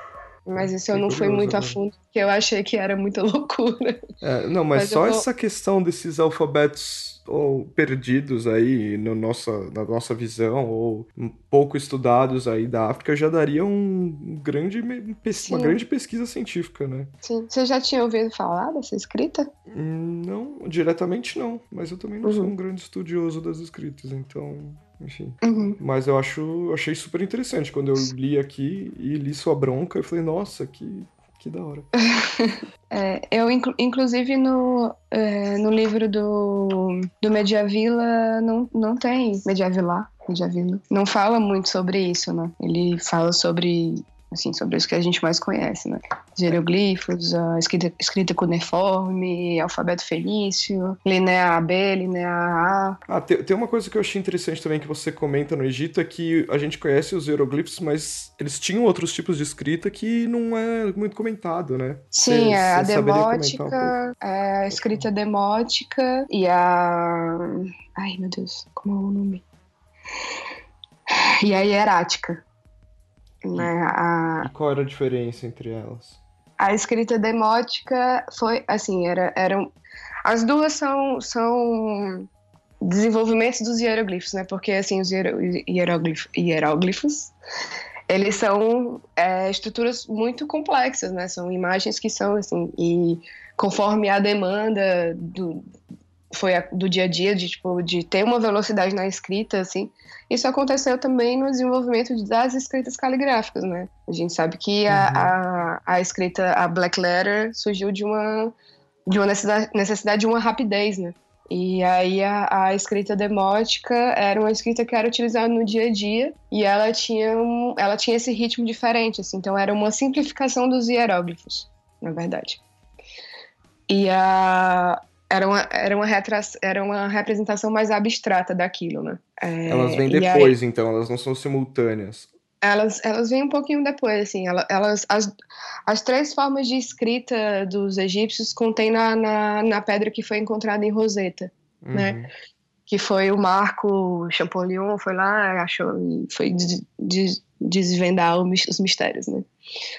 [0.46, 4.02] Mas isso eu não fui muito a fundo, porque eu achei que era muita loucura.
[4.22, 5.10] É, não, mas, mas só vou...
[5.10, 11.08] essa questão desses alfabetos ou perdidos aí no nossa, na nossa visão, ou
[11.50, 17.08] pouco estudados aí da África, já daria um grande, uma grande pesquisa científica, né?
[17.22, 17.46] Sim.
[17.48, 19.50] Você já tinha ouvido falar dessa escrita?
[19.76, 21.62] Não, diretamente não.
[21.72, 22.36] Mas eu também não uhum.
[22.36, 25.34] sou um grande estudioso das escritas, então enfim.
[25.44, 25.76] Uhum.
[25.80, 30.04] Mas eu acho, achei super interessante quando eu li aqui e li sua bronca, eu
[30.04, 31.04] falei, nossa, que,
[31.40, 31.82] que da hora.
[32.90, 40.08] é, eu, inclu inclusive, no, é, no livro do, do Mediavila não, não tem Mediavila,
[40.28, 40.80] Mediavila.
[40.92, 42.52] Não fala muito sobre isso, né?
[42.62, 46.00] Ele fala sobre assim, sobre os que a gente mais conhece, né?
[46.40, 52.98] Hieroglifos, a escrita, escrita cuneiforme, alfabeto fenício, linea AB, linea A.
[53.08, 56.00] Ah, tem, tem uma coisa que eu achei interessante também que você comenta no Egito,
[56.00, 60.28] é que a gente conhece os hieroglifos, mas eles tinham outros tipos de escrita que
[60.28, 61.98] não é muito comentado, né?
[62.10, 67.38] Sim, é a demótica, um é a escrita demótica e a...
[67.98, 69.44] Ai, meu Deus, como é o nome?
[71.44, 72.44] E a hierática.
[73.56, 73.88] Né?
[73.96, 74.44] A...
[74.46, 76.20] E qual era a diferença entre elas?
[76.58, 79.72] A escrita demótica foi, assim, era, eram...
[80.24, 82.28] As duas são, são
[82.82, 84.44] desenvolvimentos dos hieroglifos, né?
[84.44, 87.32] Porque, assim, os hieroglifos, hieróglifos
[88.10, 91.28] eles são é, estruturas muito complexas, né?
[91.28, 93.20] São imagens que são, assim, e
[93.56, 95.64] conforme a demanda do,
[96.34, 99.92] foi a, do dia a dia, de, tipo, de ter uma velocidade na escrita, assim,
[100.30, 103.90] isso aconteceu também no desenvolvimento das escritas caligráficas, né?
[104.08, 105.18] A gente sabe que a, uhum.
[105.18, 108.54] a, a, escrita, a Black Letter, surgiu de uma,
[109.08, 111.14] de uma necessidade, necessidade de uma rapidez, né?
[111.50, 115.92] E aí a, a, escrita demótica era uma escrita que era utilizada no dia a
[115.92, 120.70] dia e ela tinha, um, ela tinha esse ritmo diferente, assim, então era uma simplificação
[120.70, 121.68] dos hieróglifos,
[122.00, 122.62] na verdade.
[123.90, 129.20] E a, era uma, era uma, retra, era uma representação mais abstrata daquilo, né?
[129.42, 132.28] É, elas vêm depois, aí, então, elas não são simultâneas.
[132.62, 134.46] Elas, elas vêm um pouquinho depois, assim.
[134.48, 135.34] Elas, as,
[135.86, 140.84] as três formas de escrita dos egípcios contém na, na, na pedra que foi encontrada
[140.84, 141.52] em Roseta,
[141.86, 141.94] uhum.
[141.94, 142.30] né?
[142.86, 145.94] Que foi o Marco Champollion, foi lá, achou,
[146.32, 149.44] foi de, de, desvendar os mistérios, né?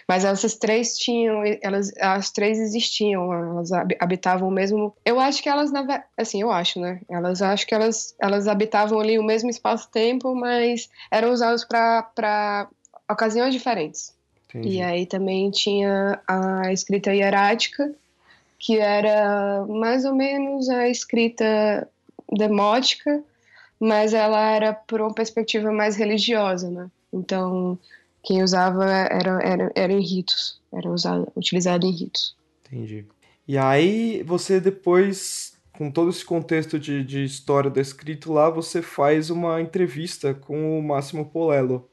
[0.09, 4.94] Mas essas três tinham, elas, as três existiam, elas habitavam o mesmo.
[5.05, 5.70] Eu acho que elas,
[6.16, 7.01] assim, eu acho, né?
[7.09, 12.68] Elas acho que elas, elas habitavam ali o mesmo espaço-tempo, mas eram usados para
[13.09, 14.14] ocasiões diferentes.
[14.49, 14.77] Entendi.
[14.77, 17.94] E aí também tinha a escrita hierática,
[18.59, 21.88] que era mais ou menos a escrita
[22.33, 23.23] demótica,
[23.79, 26.90] mas ela era por uma perspectiva mais religiosa, né?
[27.12, 27.79] Então,
[28.23, 32.37] quem usava era, era, era em ritos, era usado, utilizado em ritos.
[32.66, 33.05] Entendi.
[33.46, 38.81] E aí, você depois, com todo esse contexto de, de história do escrito lá, você
[38.81, 41.88] faz uma entrevista com o Máximo Polello,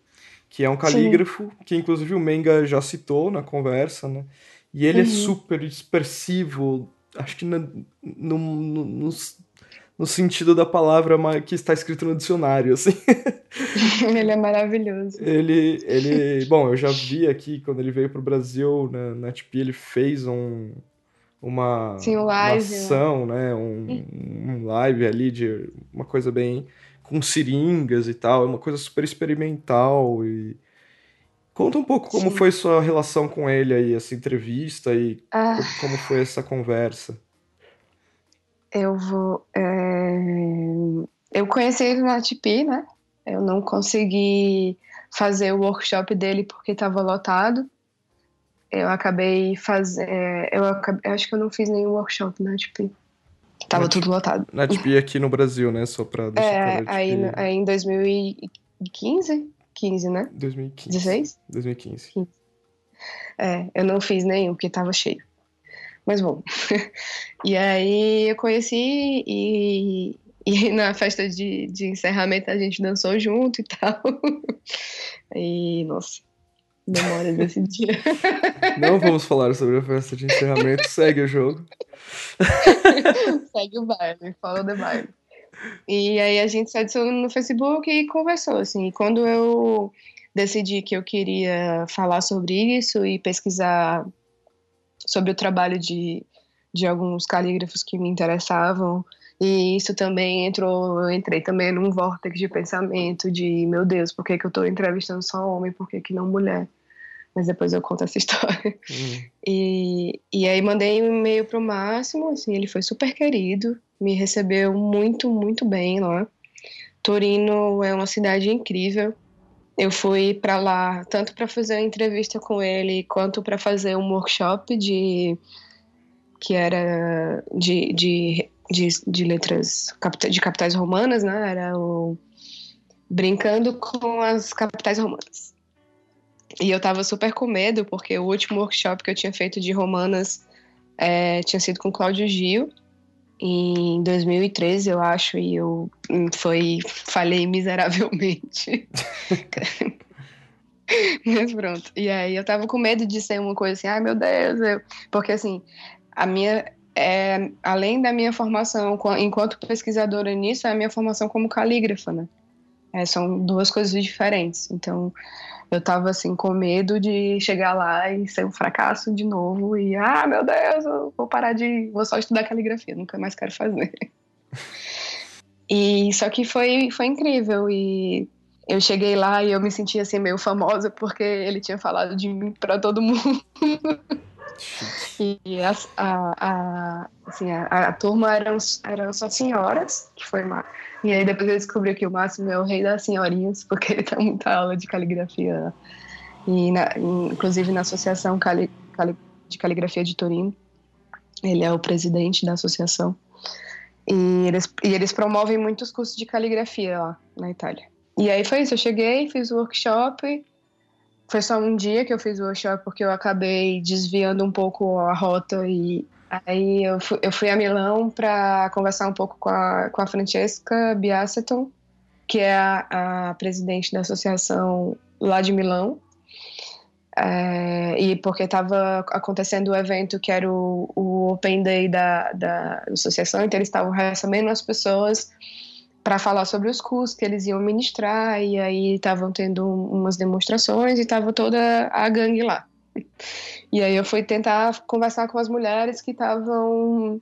[0.50, 1.52] que é um calígrafo, Sim.
[1.66, 4.26] que inclusive o Menga já citou na conversa, né?
[4.74, 5.10] E ele é uhum.
[5.10, 9.38] é super expressivo, acho que no, no, no, nos
[9.98, 12.96] no sentido da palavra que está escrito no dicionário, assim.
[14.08, 15.18] ele é maravilhoso.
[15.20, 19.32] Ele, ele, bom, eu já vi aqui quando ele veio para o Brasil na, na
[19.32, 20.72] TP, ele fez um
[21.40, 24.06] uma, Sim, um live, uma ação, né, um,
[24.48, 26.66] um live ali de uma coisa bem
[27.04, 30.58] com seringas e tal, é uma coisa super experimental e
[31.58, 32.38] Conta um pouco como Sim.
[32.38, 35.58] foi sua relação com ele aí, essa entrevista e ah.
[35.82, 37.20] como foi essa conversa
[38.72, 39.46] eu vou.
[39.56, 40.18] É...
[41.32, 42.86] Eu conheci ele na TP, né?
[43.26, 44.78] Eu não consegui
[45.16, 47.70] fazer o workshop dele porque estava lotado.
[48.72, 50.10] Eu acabei fazendo.
[50.52, 51.02] Eu, acabei...
[51.04, 52.90] eu acho que eu não fiz nenhum workshop na TP.
[53.68, 54.48] Tava na tudo lotado.
[54.54, 55.86] Na TP aqui no Brasil, né?
[55.86, 59.50] Só pra deixar É, aí, aí em 2015?
[59.74, 60.30] 15, né?
[60.32, 60.98] 2015.
[60.98, 61.40] 16?
[61.50, 62.12] 2015.
[62.12, 62.28] 15.
[63.38, 65.22] É, eu não fiz nenhum porque tava cheio.
[66.08, 66.42] Mas bom.
[67.44, 73.62] e aí eu conheci e, e na festa de, de encerramento a gente dançou junto
[73.62, 74.02] e tal.
[75.36, 76.22] E, nossa,
[76.88, 78.02] memória desse dia.
[78.80, 81.66] Não vamos falar sobre a festa de encerramento, segue o jogo.
[83.52, 85.10] segue o baile, follow the baile.
[85.86, 88.88] E aí a gente se adicionou no Facebook e conversou, assim.
[88.88, 89.92] E quando eu
[90.34, 94.08] decidi que eu queria falar sobre isso e pesquisar
[95.08, 96.24] sobre o trabalho de,
[96.74, 99.04] de alguns calígrafos que me interessavam.
[99.40, 104.26] E isso também entrou, eu entrei também num vórtice de pensamento de, meu Deus, por
[104.26, 106.68] que, que eu estou entrevistando só homem, por que, que não mulher?
[107.36, 108.76] Mas depois eu conto essa história.
[108.90, 109.24] Uhum.
[109.48, 114.74] E, e aí mandei um e-mail pro Máximo, assim, ele foi super querido, me recebeu
[114.74, 116.28] muito, muito bem lá.
[117.04, 119.14] Torino é uma cidade incrível,
[119.78, 124.12] eu fui para lá tanto para fazer uma entrevista com ele quanto para fazer um
[124.12, 125.38] workshop de
[126.40, 129.88] que era de, de, de, de letras
[130.30, 131.52] de capitais romanas, né?
[131.52, 132.18] Era o
[133.10, 135.54] brincando com as capitais romanas.
[136.62, 139.72] E eu tava super com medo, porque o último workshop que eu tinha feito de
[139.72, 140.46] romanas
[140.98, 142.72] é, tinha sido com Cláudio Gil,
[143.40, 148.88] em 2013, eu acho, e eu hum, foi falei miseravelmente.
[151.26, 151.92] Mas pronto.
[151.96, 154.82] E aí eu tava com medo de ser uma coisa assim, ai meu Deus, eu...
[155.12, 155.62] porque assim,
[156.16, 161.48] a minha é, além da minha formação enquanto pesquisadora nisso, é a minha formação como
[161.48, 162.28] calígrafa, né?
[162.92, 164.72] É, são duas coisas diferentes.
[164.72, 165.14] Então,
[165.70, 169.96] eu tava assim com medo de chegar lá e ser um fracasso de novo e
[169.96, 173.92] ah, meu Deus, eu vou parar de, vou só estudar caligrafia, nunca mais quero fazer.
[175.70, 178.30] e só que foi foi incrível e
[178.68, 182.28] eu cheguei lá e eu me senti assim meio famosa porque ele tinha falado de
[182.28, 183.44] mim para todo mundo.
[185.20, 190.66] E a, a, assim, a, a, turma eram, eram só senhoras, que foi uma.
[191.04, 194.04] E aí depois eu descobri que o Máximo é o rei das senhorinhas, porque ele
[194.04, 195.74] tem muita aula de caligrafia.
[196.48, 196.90] E na,
[197.32, 199.16] inclusive na Associação Cali, Cali,
[199.48, 200.56] de Caligrafia de Torino.
[201.44, 203.16] Ele é o presidente da associação.
[204.08, 207.86] E eles, e eles promovem muitos cursos de caligrafia lá na Itália.
[208.18, 210.44] E aí foi isso, eu cheguei, fiz o workshop.
[211.28, 214.98] Foi só um dia que eu fiz o workshop porque eu acabei desviando um pouco
[215.00, 219.50] a rota e aí eu fui, eu fui a Milão para conversar um pouco com
[219.50, 221.70] a, com a Francesca Biaceton,
[222.28, 226.00] que é a, a presidente da associação lá de Milão.
[227.20, 232.84] É, e porque estava acontecendo o evento que era o, o Open Day da, da
[232.92, 235.32] associação, então eles estavam recebendo as pessoas
[236.08, 240.98] para falar sobre os cursos que eles iam ministrar, e aí estavam tendo umas demonstrações
[241.00, 242.66] e estava toda a gangue lá.
[243.70, 247.20] E aí eu fui tentar conversar com as mulheres que estavam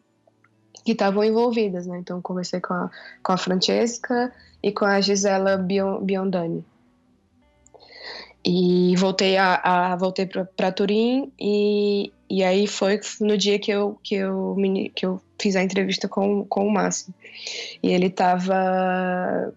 [0.83, 1.97] que estavam envolvidas, né?
[1.97, 2.91] Então conversei com a,
[3.23, 6.63] com a Francesca e com a Gisela Biondani.
[8.45, 13.97] E voltei a, a voltei para Turim e, e aí foi no dia que eu
[14.03, 14.55] que eu
[14.93, 17.13] que eu fiz a entrevista com, com o Márcio.
[17.81, 19.53] E ele estava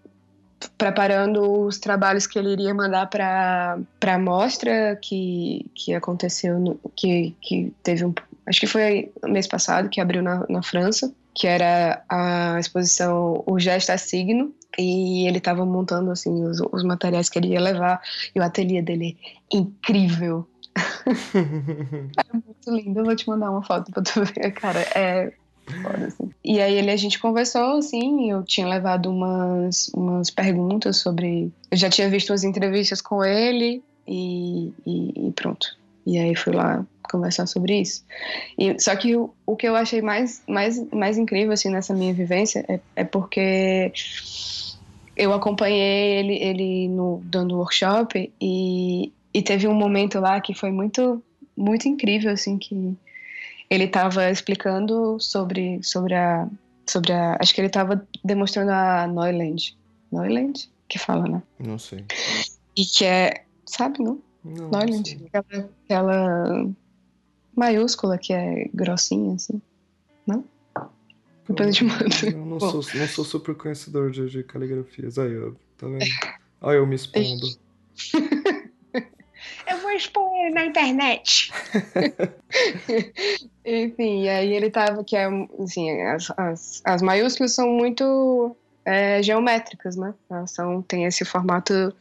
[0.77, 7.35] preparando os trabalhos que ele iria mandar para a mostra que, que aconteceu, no, que,
[7.41, 8.15] que teve um.
[8.47, 13.59] Acho que foi mês passado, que abriu na, na França, que era a exposição O
[13.59, 14.53] Gesto é Signo.
[14.77, 18.01] E ele estava montando assim os, os materiais que ele ia levar.
[18.35, 19.17] E o ateliê dele
[19.53, 20.49] é incrível.
[21.35, 23.01] é muito lindo.
[23.01, 24.81] Eu vou te mandar uma foto para tu ver, cara.
[24.95, 25.33] É
[26.07, 26.31] Assim.
[26.45, 31.53] E aí ele, a gente conversou, assim, eu tinha levado umas, umas perguntas sobre.
[31.71, 35.77] Eu já tinha visto umas entrevistas com ele e, e, e pronto.
[36.07, 38.05] E aí fui lá conversar sobre isso.
[38.59, 42.15] E, só que o, o que eu achei mais, mais, mais incrível, assim, nessa minha
[42.15, 43.93] vivência é, é porque
[45.17, 50.71] eu acompanhei ele, ele no, dando workshop e, e teve um momento lá que foi
[50.71, 51.23] muito,
[51.57, 52.97] muito incrível, assim, que
[53.71, 56.49] ele estava explicando sobre, sobre a.
[56.87, 57.37] Sobre a.
[57.41, 59.77] Acho que ele estava demonstrando a Neuland.
[60.11, 60.71] Neuland?
[60.89, 61.43] Que fala, né?
[61.59, 62.05] Não sei.
[62.77, 63.45] E que é.
[63.67, 64.21] Sabe, não?
[64.43, 64.71] Não.
[64.71, 65.21] Neuland.
[65.27, 66.71] Aquela, aquela
[67.55, 69.61] maiúscula que é grossinha, assim.
[70.27, 70.45] Não?
[71.47, 72.15] Depois eu te mando.
[72.25, 75.19] Eu não, sou, não sou super conhecedor de, de caligrafias.
[75.19, 76.05] Aí, ó, tá vendo?
[76.61, 77.47] Olha eu me expondo.
[79.99, 81.53] expor na internet.
[83.65, 85.29] Enfim, aí ele tava, que é,
[85.63, 90.15] assim, as, as, as maiúsculas são muito é, geométricas, né?
[90.31, 91.93] Elas são, tem esse formato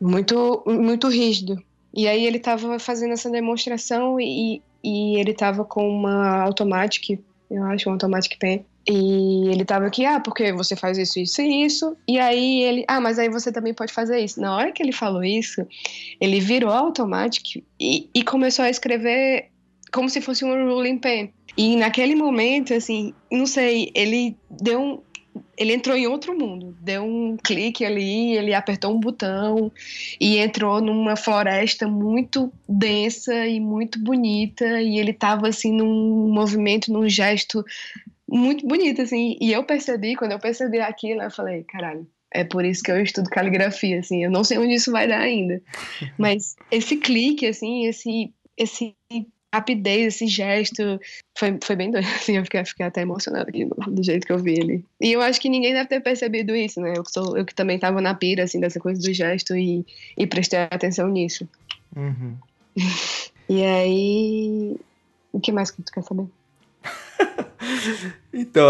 [0.00, 1.62] muito, muito rígido.
[1.94, 7.18] E aí ele tava fazendo essa demonstração e, e ele tava com uma Automatic,
[7.50, 11.42] eu acho, um Automatic Pen, e ele tava aqui, ah, porque você faz isso, isso
[11.42, 11.96] e isso.
[12.08, 14.40] E aí ele, ah, mas aí você também pode fazer isso.
[14.40, 15.66] Na hora que ele falou isso,
[16.20, 19.48] ele virou automático e, e começou a escrever
[19.92, 21.32] como se fosse um ruling pen.
[21.56, 25.00] E naquele momento, assim, não sei, ele deu um,
[25.56, 29.70] ele entrou em outro mundo, deu um clique ali, ele apertou um botão
[30.20, 36.92] e entrou numa floresta muito densa e muito bonita e ele estava assim num movimento,
[36.92, 37.64] num gesto
[38.30, 39.36] muito bonito, assim.
[39.40, 43.02] E eu percebi, quando eu percebi aquilo, eu falei, caralho, é por isso que eu
[43.02, 44.24] estudo caligrafia, assim.
[44.24, 45.60] Eu não sei onde isso vai dar ainda.
[46.16, 48.94] Mas esse clique, assim, esse, esse
[49.52, 51.00] rapidez, esse gesto,
[51.36, 52.36] foi, foi bem doido, assim.
[52.36, 54.84] Eu fiquei, fiquei até emocionada aqui do jeito que eu vi ele.
[55.00, 56.94] E eu acho que ninguém deve ter percebido isso, né?
[56.96, 59.84] Eu que, sou, eu que também tava na pira, assim, dessa coisa do gesto e,
[60.16, 61.48] e prestei atenção nisso.
[61.96, 62.36] Uhum.
[63.48, 64.76] e aí...
[65.32, 66.26] O que mais que tu quer saber?
[68.32, 68.66] Então,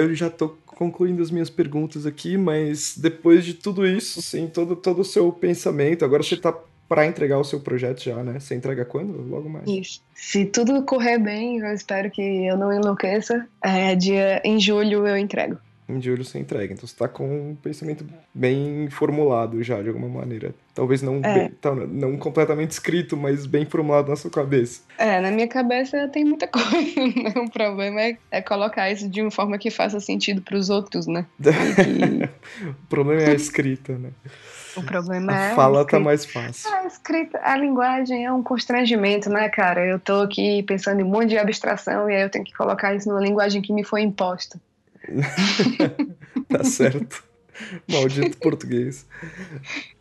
[0.00, 4.76] eu já tô concluindo as minhas perguntas aqui, mas depois de tudo isso, assim, todo,
[4.76, 6.52] todo o seu pensamento, agora você está
[6.88, 8.38] para entregar o seu projeto já, né?
[8.38, 9.22] Você entrega quando?
[9.22, 9.66] Logo mais.
[9.66, 10.02] Isso.
[10.14, 13.46] Se tudo correr bem, eu espero que eu não enlouqueça.
[13.62, 15.58] É, dia em julho eu entrego
[15.88, 16.72] em julho você entrega.
[16.72, 20.54] Então você está com um pensamento bem formulado já, de alguma maneira.
[20.74, 21.34] Talvez não, é.
[21.34, 24.82] bem, tá, não completamente escrito, mas bem formulado na sua cabeça.
[24.98, 26.72] É, na minha cabeça tem muita coisa.
[26.72, 27.32] Né?
[27.36, 31.06] O problema é, é colocar isso de uma forma que faça sentido para os outros,
[31.06, 31.26] né?
[31.74, 32.64] Que...
[32.68, 34.10] o problema é a escrita, né?
[34.76, 35.52] O problema a é.
[35.52, 36.68] A fala tá mais fácil.
[36.72, 39.86] A escrita, a linguagem é um constrangimento, né, cara?
[39.86, 42.92] Eu tô aqui pensando em um monte de abstração e aí eu tenho que colocar
[42.92, 44.58] isso numa linguagem que me foi imposta.
[46.48, 47.24] tá certo.
[47.88, 49.06] Maldito português.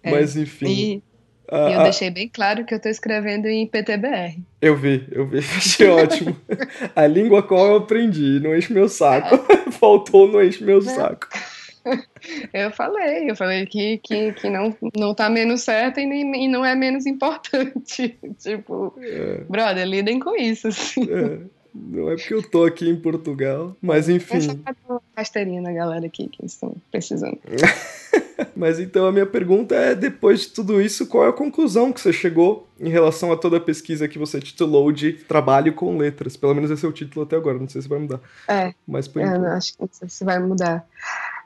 [0.01, 0.65] É, Mas enfim.
[0.67, 1.03] E,
[1.49, 4.39] ah, eu ah, deixei bem claro que eu tô escrevendo em PTBR.
[4.61, 6.35] Eu vi, eu vi, achei ótimo.
[6.95, 9.37] A língua qual eu aprendi, não enche meu saco.
[9.71, 11.27] Faltou, não enche meu saco.
[12.53, 16.47] Eu falei, eu falei que, que, que não, não tá menos certo e, nem, e
[16.47, 18.17] não é menos importante.
[18.39, 19.43] tipo, é.
[19.49, 20.69] brother, lidem com isso.
[20.69, 21.03] Assim.
[21.03, 21.62] É.
[21.73, 24.37] Não é porque eu tô aqui em Portugal, mas enfim.
[25.15, 27.39] Essa é na galera aqui que estão precisando.
[28.55, 31.99] mas então a minha pergunta é: depois de tudo isso, qual é a conclusão que
[31.99, 36.37] você chegou em relação a toda a pesquisa que você titulou de Trabalho com Letras?
[36.37, 38.19] Pelo menos esse é o título até agora, não sei se vai mudar.
[38.47, 38.73] É.
[38.87, 40.85] Mas por eu acho que não sei se vai mudar.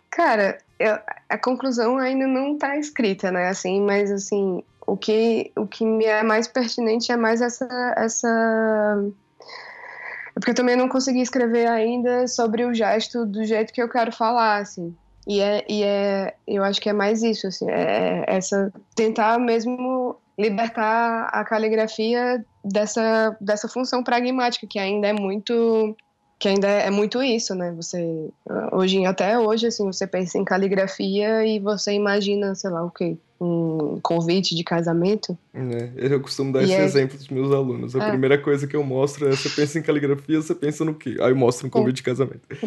[0.10, 0.98] Cara, eu,
[1.30, 3.48] a conclusão ainda não tá escrita, né?
[3.48, 7.94] Assim, mas assim, o que, o que me é mais pertinente é mais essa.
[7.96, 8.28] essa
[9.24, 9.27] é
[10.40, 14.12] porque eu também não consegui escrever ainda sobre o gesto do jeito que eu quero
[14.12, 14.96] falar, assim.
[15.28, 20.16] E é, e é eu acho que é mais isso, assim, é essa tentar mesmo
[20.40, 25.96] libertar a caligrafia dessa, dessa função pragmática que ainda é muito
[26.40, 27.72] que ainda é muito isso, né?
[27.72, 28.30] Você
[28.72, 33.18] hoje até hoje assim, você pensa em caligrafia e você imagina, sei lá, o quê?
[33.40, 35.38] Um convite de casamento.
[35.54, 36.84] É, eu costumo dar e esse é...
[36.84, 37.96] exemplo dos meus alunos.
[37.96, 38.10] A é.
[38.10, 41.18] primeira coisa que eu mostro é você pensa em caligrafia, você pensa no quê?
[41.22, 42.42] Aí eu mostro um convite de casamento.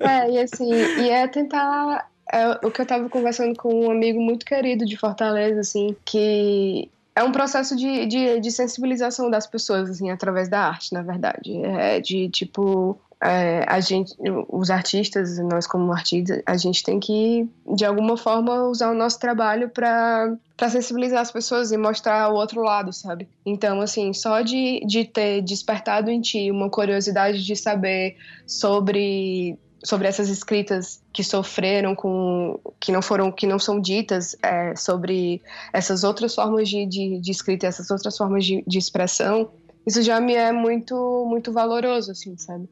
[0.00, 4.20] É, e assim, e é tentar é, o que eu tava conversando com um amigo
[4.20, 9.90] muito querido de Fortaleza, assim, que é um processo de, de, de, sensibilização das pessoas,
[9.90, 11.62] assim, através da arte, na verdade.
[11.64, 14.12] É de, tipo, é, a gente,
[14.48, 19.20] os artistas, nós como artistas, a gente tem que, de alguma forma, usar o nosso
[19.20, 20.36] trabalho para
[20.68, 23.28] sensibilizar as pessoas e mostrar o outro lado, sabe?
[23.46, 30.06] Então, assim, só de, de ter despertado em ti uma curiosidade de saber sobre sobre
[30.06, 35.42] essas escritas que sofreram com que não foram que não são ditas é, sobre
[35.72, 39.50] essas outras formas de, de, de, escrita essas outras formas de, de expressão
[39.84, 42.68] isso já me é muito muito valoroso assim sabe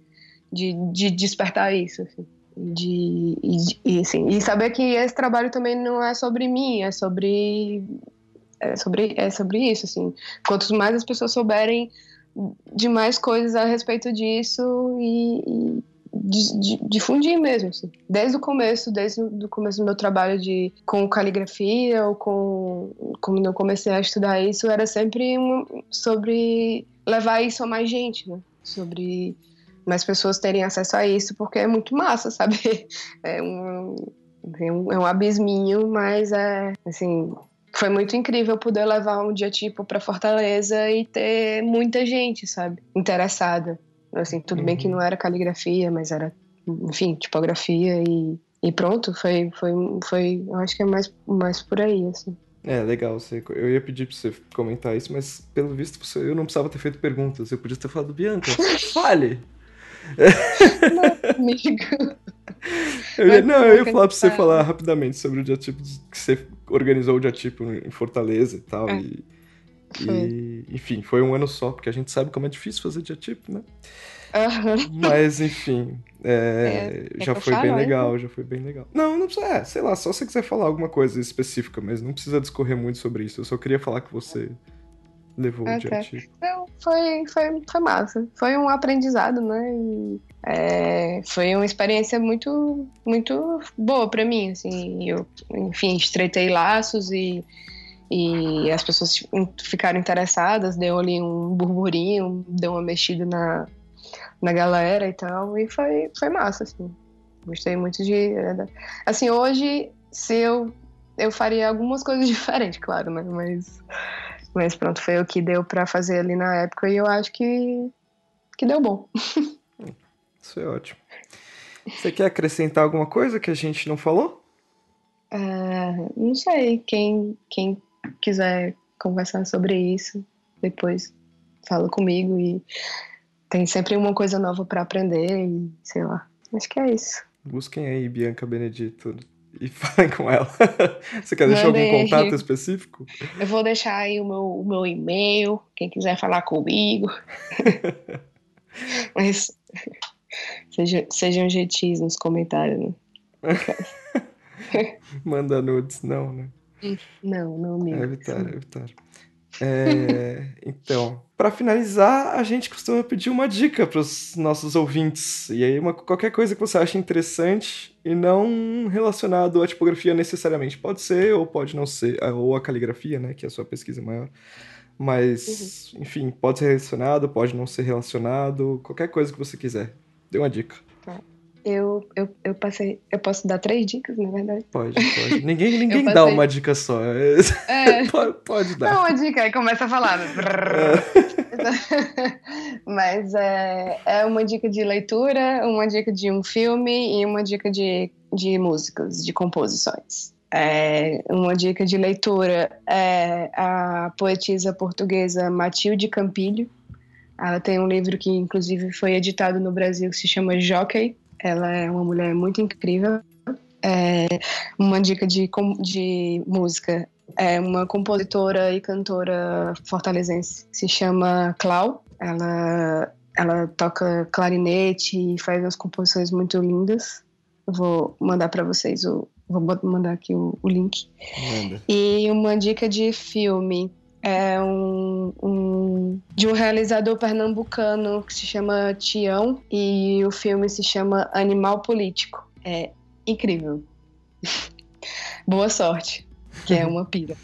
[0.52, 2.26] de, de despertar isso assim.
[2.56, 6.90] de e, e, assim, e saber que esse trabalho também não é sobre mim é
[6.90, 7.82] sobre
[8.60, 10.12] é sobre é sobre isso assim
[10.46, 11.90] quanto mais as pessoas souberem
[12.74, 17.90] de mais coisas a respeito disso e, e difundir mesmo, assim.
[18.08, 22.90] Desde o começo, desde o começo do meu trabalho de, com caligrafia ou com...
[23.20, 28.28] Quando eu comecei a estudar isso, era sempre um, sobre levar isso a mais gente,
[28.28, 28.38] né?
[28.62, 29.36] Sobre
[29.86, 32.58] mais pessoas terem acesso a isso, porque é muito massa, sabe?
[33.22, 33.96] É um,
[34.58, 37.32] é um, é um abisminho, mas é, assim,
[37.74, 42.82] foi muito incrível poder levar um dia tipo para Fortaleza e ter muita gente, sabe,
[42.94, 43.78] interessada.
[44.12, 44.64] Assim, tudo uhum.
[44.64, 44.94] bem que uhum.
[44.94, 46.34] não era caligrafia, mas era,
[46.66, 49.72] enfim, tipografia e, e pronto, foi, foi,
[50.04, 52.36] foi, eu acho que é mais, mais por aí, assim.
[52.62, 53.18] É, legal.
[53.18, 56.68] Você, eu ia pedir pra você comentar isso, mas pelo visto você, eu não precisava
[56.68, 57.50] ter feito perguntas.
[57.50, 58.50] Eu podia ter falado, Bianca,
[58.92, 59.40] fale!
[60.94, 62.16] Não.
[63.16, 66.46] Eu ia, não, eu ia falar pra você falar rapidamente sobre o diatipo que você
[66.68, 68.88] organizou o diatipo em Fortaleza e tal.
[68.88, 69.00] É.
[69.00, 69.24] E,
[70.00, 73.52] e, enfim, foi um ano só, porque a gente sabe como é difícil fazer diatipo,
[73.52, 73.62] né?
[74.32, 75.00] Uhum.
[75.00, 78.86] Mas, enfim, é, é, já foi bem legal, já foi bem legal.
[78.94, 82.00] Não, não precisa, é, sei lá, só se você quiser falar alguma coisa específica, mas
[82.00, 83.40] não precisa discorrer muito sobre isso.
[83.40, 84.50] Eu só queria falar que você
[85.40, 85.76] levou okay.
[85.76, 86.32] o diatipo.
[86.40, 88.28] Não, foi, foi, foi massa.
[88.34, 89.74] Foi um aprendizado, né?
[89.74, 95.08] E, é, foi uma experiência muito, muito boa para mim, assim.
[95.08, 97.44] Eu, enfim, estreitei laços e
[98.10, 99.22] e as pessoas
[99.62, 103.68] ficaram interessadas, deu ali um burburinho, deu uma mexida na,
[104.42, 106.92] na galera e tal, e foi, foi massa, assim.
[107.46, 108.32] Gostei muito de.
[109.06, 110.74] Assim, hoje, se eu.
[111.16, 113.22] Eu faria algumas coisas diferentes, claro, né?
[113.22, 113.80] Mas,
[114.54, 117.90] mas pronto, foi o que deu para fazer ali na época e eu acho que,
[118.56, 119.08] que deu bom.
[120.40, 120.98] Isso é ótimo.
[121.86, 124.42] Você quer acrescentar alguma coisa que a gente não falou?
[125.32, 126.78] Uh, não sei.
[126.86, 127.80] Quem, quem
[128.20, 130.24] quiser conversar sobre isso,
[130.60, 131.14] depois
[131.68, 132.62] fala comigo e
[133.48, 136.28] tem sempre uma coisa nova para aprender e sei lá.
[136.54, 137.22] Acho que é isso.
[137.44, 139.16] Busquem aí Bianca Benedito
[139.58, 140.48] e falem com ela.
[141.22, 141.90] Você quer deixar Mandei.
[141.90, 143.06] algum contato específico?
[143.38, 147.08] Eu vou deixar aí o meu, o meu e-mail, quem quiser falar comigo.
[149.14, 149.50] Mas
[150.70, 152.94] seja, sejam gentis nos comentários, né?
[155.24, 156.48] Manda nudes, não, né?
[157.22, 158.00] Não, não mesmo.
[158.00, 158.86] É evitar, é evitar.
[159.60, 165.50] É, então, para finalizar, a gente costuma pedir uma dica para os nossos ouvintes.
[165.50, 170.78] E aí, uma, qualquer coisa que você ache interessante e não relacionado à tipografia necessariamente.
[170.78, 173.64] Pode ser ou pode não ser, é, ou a caligrafia, né, que é a sua
[173.64, 174.28] pesquisa maior.
[174.98, 176.02] Mas, uhum.
[176.02, 179.94] enfim, pode ser relacionado, pode não ser relacionado, qualquer coisa que você quiser.
[180.30, 180.76] Dê uma dica.
[181.04, 181.18] Tá.
[181.64, 183.00] Eu, eu, eu passei.
[183.10, 184.64] Eu posso dar três dicas, na verdade?
[184.70, 185.40] Pode, pode.
[185.44, 186.14] Ninguém, ninguém passei...
[186.14, 187.00] dá uma dica só.
[187.02, 188.04] É.
[188.10, 188.94] pode, pode dar.
[188.94, 190.18] Dá uma dica e começa a falar.
[190.18, 190.26] Né?
[192.86, 197.70] Mas é, é uma dica de leitura, uma dica de um filme e uma dica
[197.70, 200.34] de, de músicas, de composições.
[200.52, 206.68] É, uma dica de leitura é a poetisa portuguesa Matilde Campilho.
[207.38, 211.74] Ela tem um livro que, inclusive, foi editado no Brasil que se chama Jockey ela
[211.74, 213.20] é uma mulher muito incrível.
[213.82, 214.26] É
[214.78, 215.48] uma dica de,
[215.80, 222.04] de música é uma compositora e cantora fortalezense se chama Clau.
[222.20, 227.22] Ela, ela toca clarinete e faz umas composições muito lindas.
[227.66, 231.08] Eu vou mandar para vocês o vou mandar aqui o, o link.
[231.52, 231.82] Manda.
[231.88, 238.94] E uma dica de filme é um, um, de um realizador pernambucano que se chama
[238.94, 242.48] Tião e o filme se chama Animal Político.
[242.64, 242.90] É
[243.26, 243.82] incrível.
[245.46, 246.26] Boa sorte,
[246.66, 247.36] que é uma pira.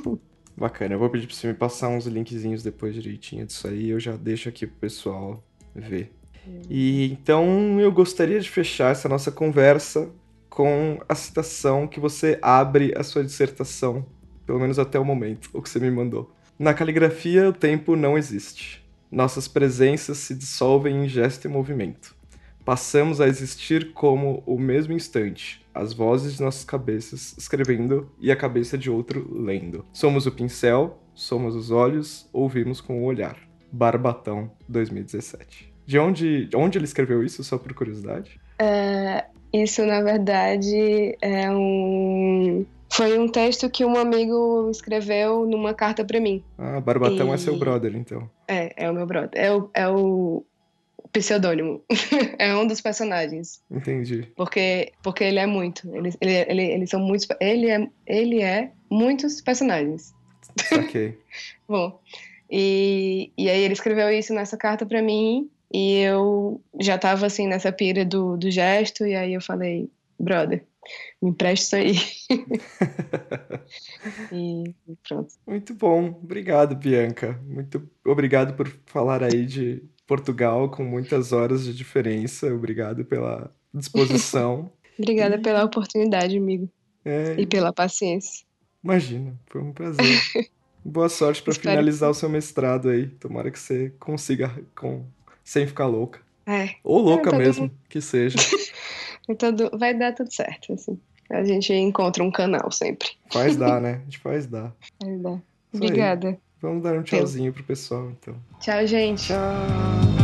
[0.56, 3.98] Bacana, eu vou pedir pra você me passar uns linkzinhos depois direitinho disso aí, eu
[3.98, 5.42] já deixo aqui pro pessoal
[5.74, 6.12] ver.
[6.68, 10.10] E então eu gostaria de fechar essa nossa conversa
[10.48, 14.06] com a citação que você abre a sua dissertação
[14.46, 16.30] pelo menos até o momento, o que você me mandou.
[16.58, 18.84] Na caligrafia, o tempo não existe.
[19.10, 22.14] Nossas presenças se dissolvem em gesto e movimento.
[22.64, 28.36] Passamos a existir como o mesmo instante, as vozes de nossas cabeças escrevendo e a
[28.36, 29.84] cabeça de outro lendo.
[29.92, 33.36] Somos o pincel, somos os olhos, ouvimos com o olhar.
[33.72, 35.72] Barbatão, 2017.
[35.84, 38.40] De onde, onde ele escreveu isso, só por curiosidade?
[38.58, 42.64] É, isso, na verdade, é um
[42.94, 46.44] foi um texto que um amigo escreveu numa carta para mim.
[46.56, 47.30] Ah, Barbatão e...
[47.32, 48.30] é seu brother, então.
[48.46, 49.30] É, é o meu brother.
[49.34, 50.44] É o, é o
[51.14, 51.82] pseudônimo.
[52.38, 53.62] é um dos personagens.
[53.70, 54.28] Entendi.
[54.36, 55.88] Porque, porque ele é muito.
[55.94, 57.26] Ele, ele, ele, eles são muitos.
[57.40, 60.12] Ele é, ele é muitos personagens.
[60.72, 61.18] Ok.
[61.66, 62.00] Bom,
[62.50, 65.48] e, e aí ele escreveu isso nessa carta para mim.
[65.72, 69.06] E eu já tava assim nessa pira do, do gesto.
[69.06, 69.88] E aí eu falei,
[70.18, 70.64] brother,
[71.22, 72.38] me empresta isso aí.
[74.32, 74.74] e
[75.08, 75.32] pronto.
[75.46, 76.08] Muito bom.
[76.22, 77.40] Obrigado, Bianca.
[77.46, 82.52] Muito obrigado por falar aí de Portugal com muitas horas de diferença.
[82.52, 84.70] Obrigado pela disposição.
[84.98, 85.38] Obrigada e...
[85.38, 86.68] pela oportunidade, amigo.
[87.04, 87.34] É...
[87.38, 88.44] E pela paciência.
[88.82, 90.20] Imagina, foi um prazer.
[90.84, 93.08] Boa sorte para finalizar o seu mestrado aí.
[93.08, 95.04] Tomara que você consiga com
[95.42, 96.20] sem ficar louca.
[96.46, 96.74] É.
[96.84, 98.36] Ou louca é, mesmo, que seja.
[99.26, 101.00] Então vai dar tudo certo, assim.
[101.30, 103.08] A gente encontra um canal sempre.
[103.32, 103.94] Faz dar, né?
[103.94, 104.76] A gente faz dar.
[105.02, 105.42] Faz dar.
[105.72, 106.38] Obrigada.
[106.64, 108.34] Vamos dar um tchauzinho pro pessoal, então.
[108.58, 109.26] Tchau, gente.
[109.26, 110.23] Tchau.